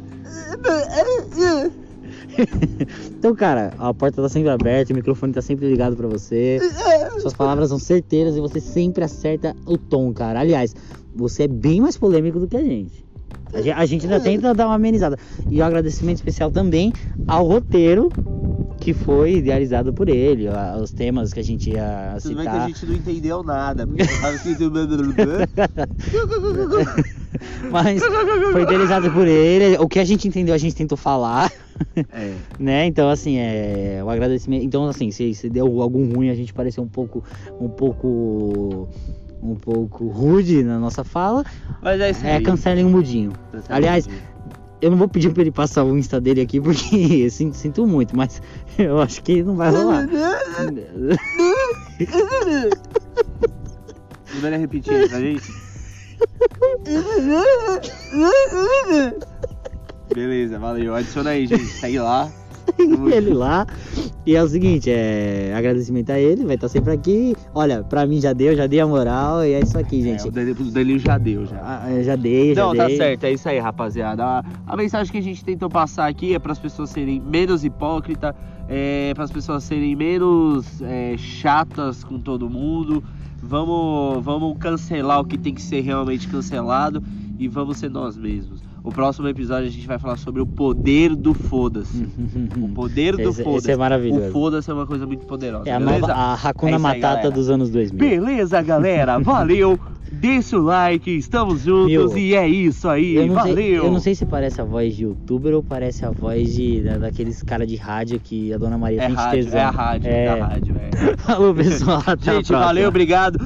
então, 3.18 3.34
cara, 3.34 3.74
a 3.78 3.92
porta 3.92 4.22
tá 4.22 4.28
sempre 4.30 4.48
aberta, 4.48 4.94
o 4.94 4.96
microfone 4.96 5.32
tá 5.34 5.42
sempre 5.42 5.68
ligado 5.68 5.94
pra 5.94 6.08
você. 6.08 6.58
Suas 7.20 7.34
palavras 7.34 7.68
são 7.68 7.78
certeiras 7.78 8.34
e 8.34 8.40
você 8.40 8.60
sempre 8.60 9.04
acerta 9.04 9.54
o 9.66 9.76
tom, 9.76 10.10
cara. 10.14 10.40
Aliás, 10.40 10.74
você 11.14 11.42
é 11.42 11.48
bem 11.48 11.82
mais 11.82 11.98
polêmico 11.98 12.40
do 12.40 12.48
que 12.48 12.56
a 12.56 12.64
gente. 12.64 13.04
A 13.76 13.84
gente, 13.84 14.06
ainda 14.06 14.20
tenta 14.20 14.54
dar 14.54 14.66
uma 14.66 14.74
amenizada. 14.74 15.18
E 15.50 15.60
um 15.60 15.64
agradecimento 15.64 16.16
especial 16.16 16.50
também 16.50 16.92
ao 17.26 17.46
roteiro 17.46 18.10
que 18.82 18.92
foi 18.92 19.36
idealizado 19.36 19.92
por 19.92 20.08
ele, 20.08 20.48
os 20.80 20.90
temas 20.90 21.32
que 21.32 21.38
a 21.38 21.42
gente 21.42 21.70
ia 21.70 22.16
Tudo 22.20 22.34
bem 22.34 22.42
que 22.42 22.48
a 22.48 22.52
citar. 22.52 22.68
gente 22.68 22.86
não 22.86 22.94
entendeu 22.96 23.42
nada. 23.44 23.86
Porque. 23.86 24.02
Mas 27.70 28.02
foi 28.52 28.62
idealizado 28.62 29.10
por 29.12 29.26
ele. 29.26 29.78
O 29.78 29.88
que 29.88 30.00
a 30.00 30.04
gente 30.04 30.26
entendeu, 30.26 30.54
a 30.54 30.58
gente 30.58 30.74
tentou 30.74 30.98
falar. 30.98 31.52
é. 32.12 32.34
né? 32.58 32.86
Então, 32.86 33.08
assim, 33.08 33.38
é. 33.38 34.02
O 34.04 34.10
agradecimento. 34.10 34.64
Então, 34.64 34.88
assim, 34.88 35.12
se, 35.12 35.32
se 35.32 35.48
deu 35.48 35.80
algum 35.80 36.12
ruim, 36.12 36.28
a 36.28 36.34
gente 36.34 36.52
pareceu 36.52 36.82
um 36.82 36.88
pouco. 36.88 37.22
Um 37.60 37.68
pouco. 37.68 38.88
Um 39.42 39.54
pouco 39.56 40.06
rude 40.06 40.62
na 40.62 40.78
nossa 40.78 41.02
fala. 41.02 41.44
Mas 41.82 42.00
é 42.00 42.10
isso 42.10 42.24
É, 42.24 42.36
aí. 42.36 42.42
cancelem 42.42 42.84
o 42.84 42.88
mudinho. 42.88 43.32
Cancela 43.50 43.76
Aliás, 43.76 44.06
o 44.06 44.10
vídeo. 44.10 44.22
Eu 44.80 44.90
não 44.90 44.96
vou 44.98 45.08
pedir 45.08 45.32
pra 45.32 45.42
ele 45.42 45.50
passar 45.52 45.84
o 45.84 45.96
Insta 45.96 46.20
dele 46.20 46.40
aqui, 46.40 46.60
porque 46.60 47.28
sinto, 47.30 47.56
sinto 47.56 47.86
muito, 47.86 48.16
mas 48.16 48.40
eu 48.78 49.00
acho 49.00 49.22
que 49.22 49.42
não 49.42 49.56
vai 49.56 49.70
rolar. 49.70 50.06
Primeiro 54.26 54.58
repetir 54.58 54.92
aí 54.94 55.08
pra 55.08 55.20
gente. 55.20 55.52
Beleza, 60.14 60.58
valeu. 60.58 60.94
Adiciona 60.94 61.30
aí, 61.30 61.46
gente. 61.46 61.64
Segue 61.66 61.98
lá. 61.98 62.30
Ele 63.12 63.34
lá. 63.34 63.66
E 64.24 64.36
é 64.36 64.42
o 64.42 64.46
seguinte, 64.46 64.88
é 64.88 65.52
agradecimento 65.52 66.10
a 66.10 66.18
ele, 66.18 66.44
vai 66.44 66.54
estar 66.54 66.68
sempre 66.68 66.92
aqui. 66.92 67.34
Olha, 67.52 67.82
pra 67.82 68.06
mim 68.06 68.20
já 68.20 68.32
deu, 68.32 68.54
já 68.54 68.68
dei 68.68 68.78
a 68.78 68.86
moral 68.86 69.44
e 69.44 69.52
é 69.52 69.60
isso 69.60 69.76
aqui, 69.76 70.00
gente. 70.00 70.24
É, 70.24 70.28
o 70.28 70.30
Danilo, 70.30 70.96
o 70.96 70.98
já 71.00 71.18
deu, 71.18 71.44
já. 71.44 71.60
Ah, 71.60 71.90
eu 71.90 72.04
já 72.04 72.14
dei, 72.14 72.54
já 72.54 72.62
Não, 72.62 72.74
tá 72.74 72.86
dei. 72.86 72.96
certo, 72.96 73.24
é 73.24 73.32
isso 73.32 73.48
aí, 73.48 73.58
rapaziada. 73.58 74.24
A, 74.24 74.44
a 74.64 74.76
mensagem 74.76 75.10
que 75.10 75.18
a 75.18 75.22
gente 75.22 75.44
tentou 75.44 75.68
passar 75.68 76.06
aqui 76.06 76.34
é 76.34 76.38
para 76.38 76.52
as 76.52 76.58
pessoas 76.60 76.90
serem 76.90 77.20
menos 77.20 77.64
hipócritas, 77.64 78.32
é, 78.68 79.12
para 79.12 79.24
as 79.24 79.32
pessoas 79.32 79.64
serem 79.64 79.96
menos 79.96 80.80
é, 80.82 81.16
chatas 81.18 82.04
com 82.04 82.20
todo 82.20 82.48
mundo. 82.48 83.02
Vamos, 83.42 84.24
vamos 84.24 84.56
cancelar 84.58 85.18
o 85.18 85.24
que 85.24 85.36
tem 85.36 85.52
que 85.52 85.62
ser 85.62 85.80
realmente 85.80 86.28
cancelado 86.28 87.02
e 87.40 87.48
vamos 87.48 87.78
ser 87.78 87.90
nós 87.90 88.16
mesmos. 88.16 88.61
O 88.84 88.90
próximo 88.90 89.28
episódio 89.28 89.68
a 89.68 89.70
gente 89.70 89.86
vai 89.86 89.98
falar 89.98 90.16
sobre 90.16 90.40
o 90.42 90.46
poder 90.46 91.14
do 91.14 91.32
foda-se. 91.34 92.04
O 92.60 92.68
poder 92.74 93.14
do 93.16 93.22
Esse, 93.22 93.30
esse 93.30 93.44
foda-se. 93.44 93.70
é 93.70 93.76
maravilhoso. 93.76 94.28
o 94.28 94.32
foda-se 94.32 94.70
é 94.70 94.74
uma 94.74 94.86
coisa 94.86 95.06
muito 95.06 95.24
poderosa. 95.24 95.68
É 95.68 95.72
a 95.72 95.78
beleza? 95.78 96.00
nova 96.00 96.12
a 96.12 96.34
Hakuna 96.34 96.72
É 96.72 96.74
aí, 96.74 96.80
Matata 96.80 97.00
galera. 97.16 97.30
dos 97.30 97.48
anos 97.48 97.70
2000. 97.70 97.98
Beleza, 97.98 98.60
galera? 98.60 99.18
Valeu! 99.22 99.78
Deixa 100.14 100.58
o 100.58 100.62
like, 100.62 101.10
estamos 101.16 101.62
juntos 101.62 101.90
Meu, 101.90 102.18
e 102.18 102.34
é 102.34 102.46
isso 102.46 102.86
aí, 102.86 103.16
valeu! 103.30 103.54
sei, 103.56 103.78
eu 103.78 103.90
não 103.90 103.98
sei 103.98 104.14
se 104.14 104.26
parece 104.26 104.60
a 104.60 104.64
voz 104.64 104.94
de 104.94 105.04
youtuber 105.04 105.54
ou 105.54 105.62
parece 105.62 106.04
a 106.04 106.10
voz 106.10 106.52
de, 106.54 106.82
da- 106.82 106.98
daqueles 106.98 107.42
cara 107.42 107.66
de 107.66 107.76
rádio 107.76 108.20
que 108.20 108.52
a 108.52 108.58
dona 108.58 108.76
Maria 108.76 109.00
É 109.00 109.06
tem 109.06 109.14
rádio, 109.16 109.44
tesão. 109.44 109.58
é 109.58 109.62
a 109.64 109.70
rádio, 109.70 110.08
é, 110.10 110.24
É. 110.24 110.28
a 110.28 110.44
rádio, 110.46 110.76
é. 110.78 111.16
Falou, 111.16 111.54
pessoal. 111.54 112.02
Até 112.04 112.34
Gente, 112.34 112.52
valeu, 112.52 112.88
obrigado. 112.90 113.38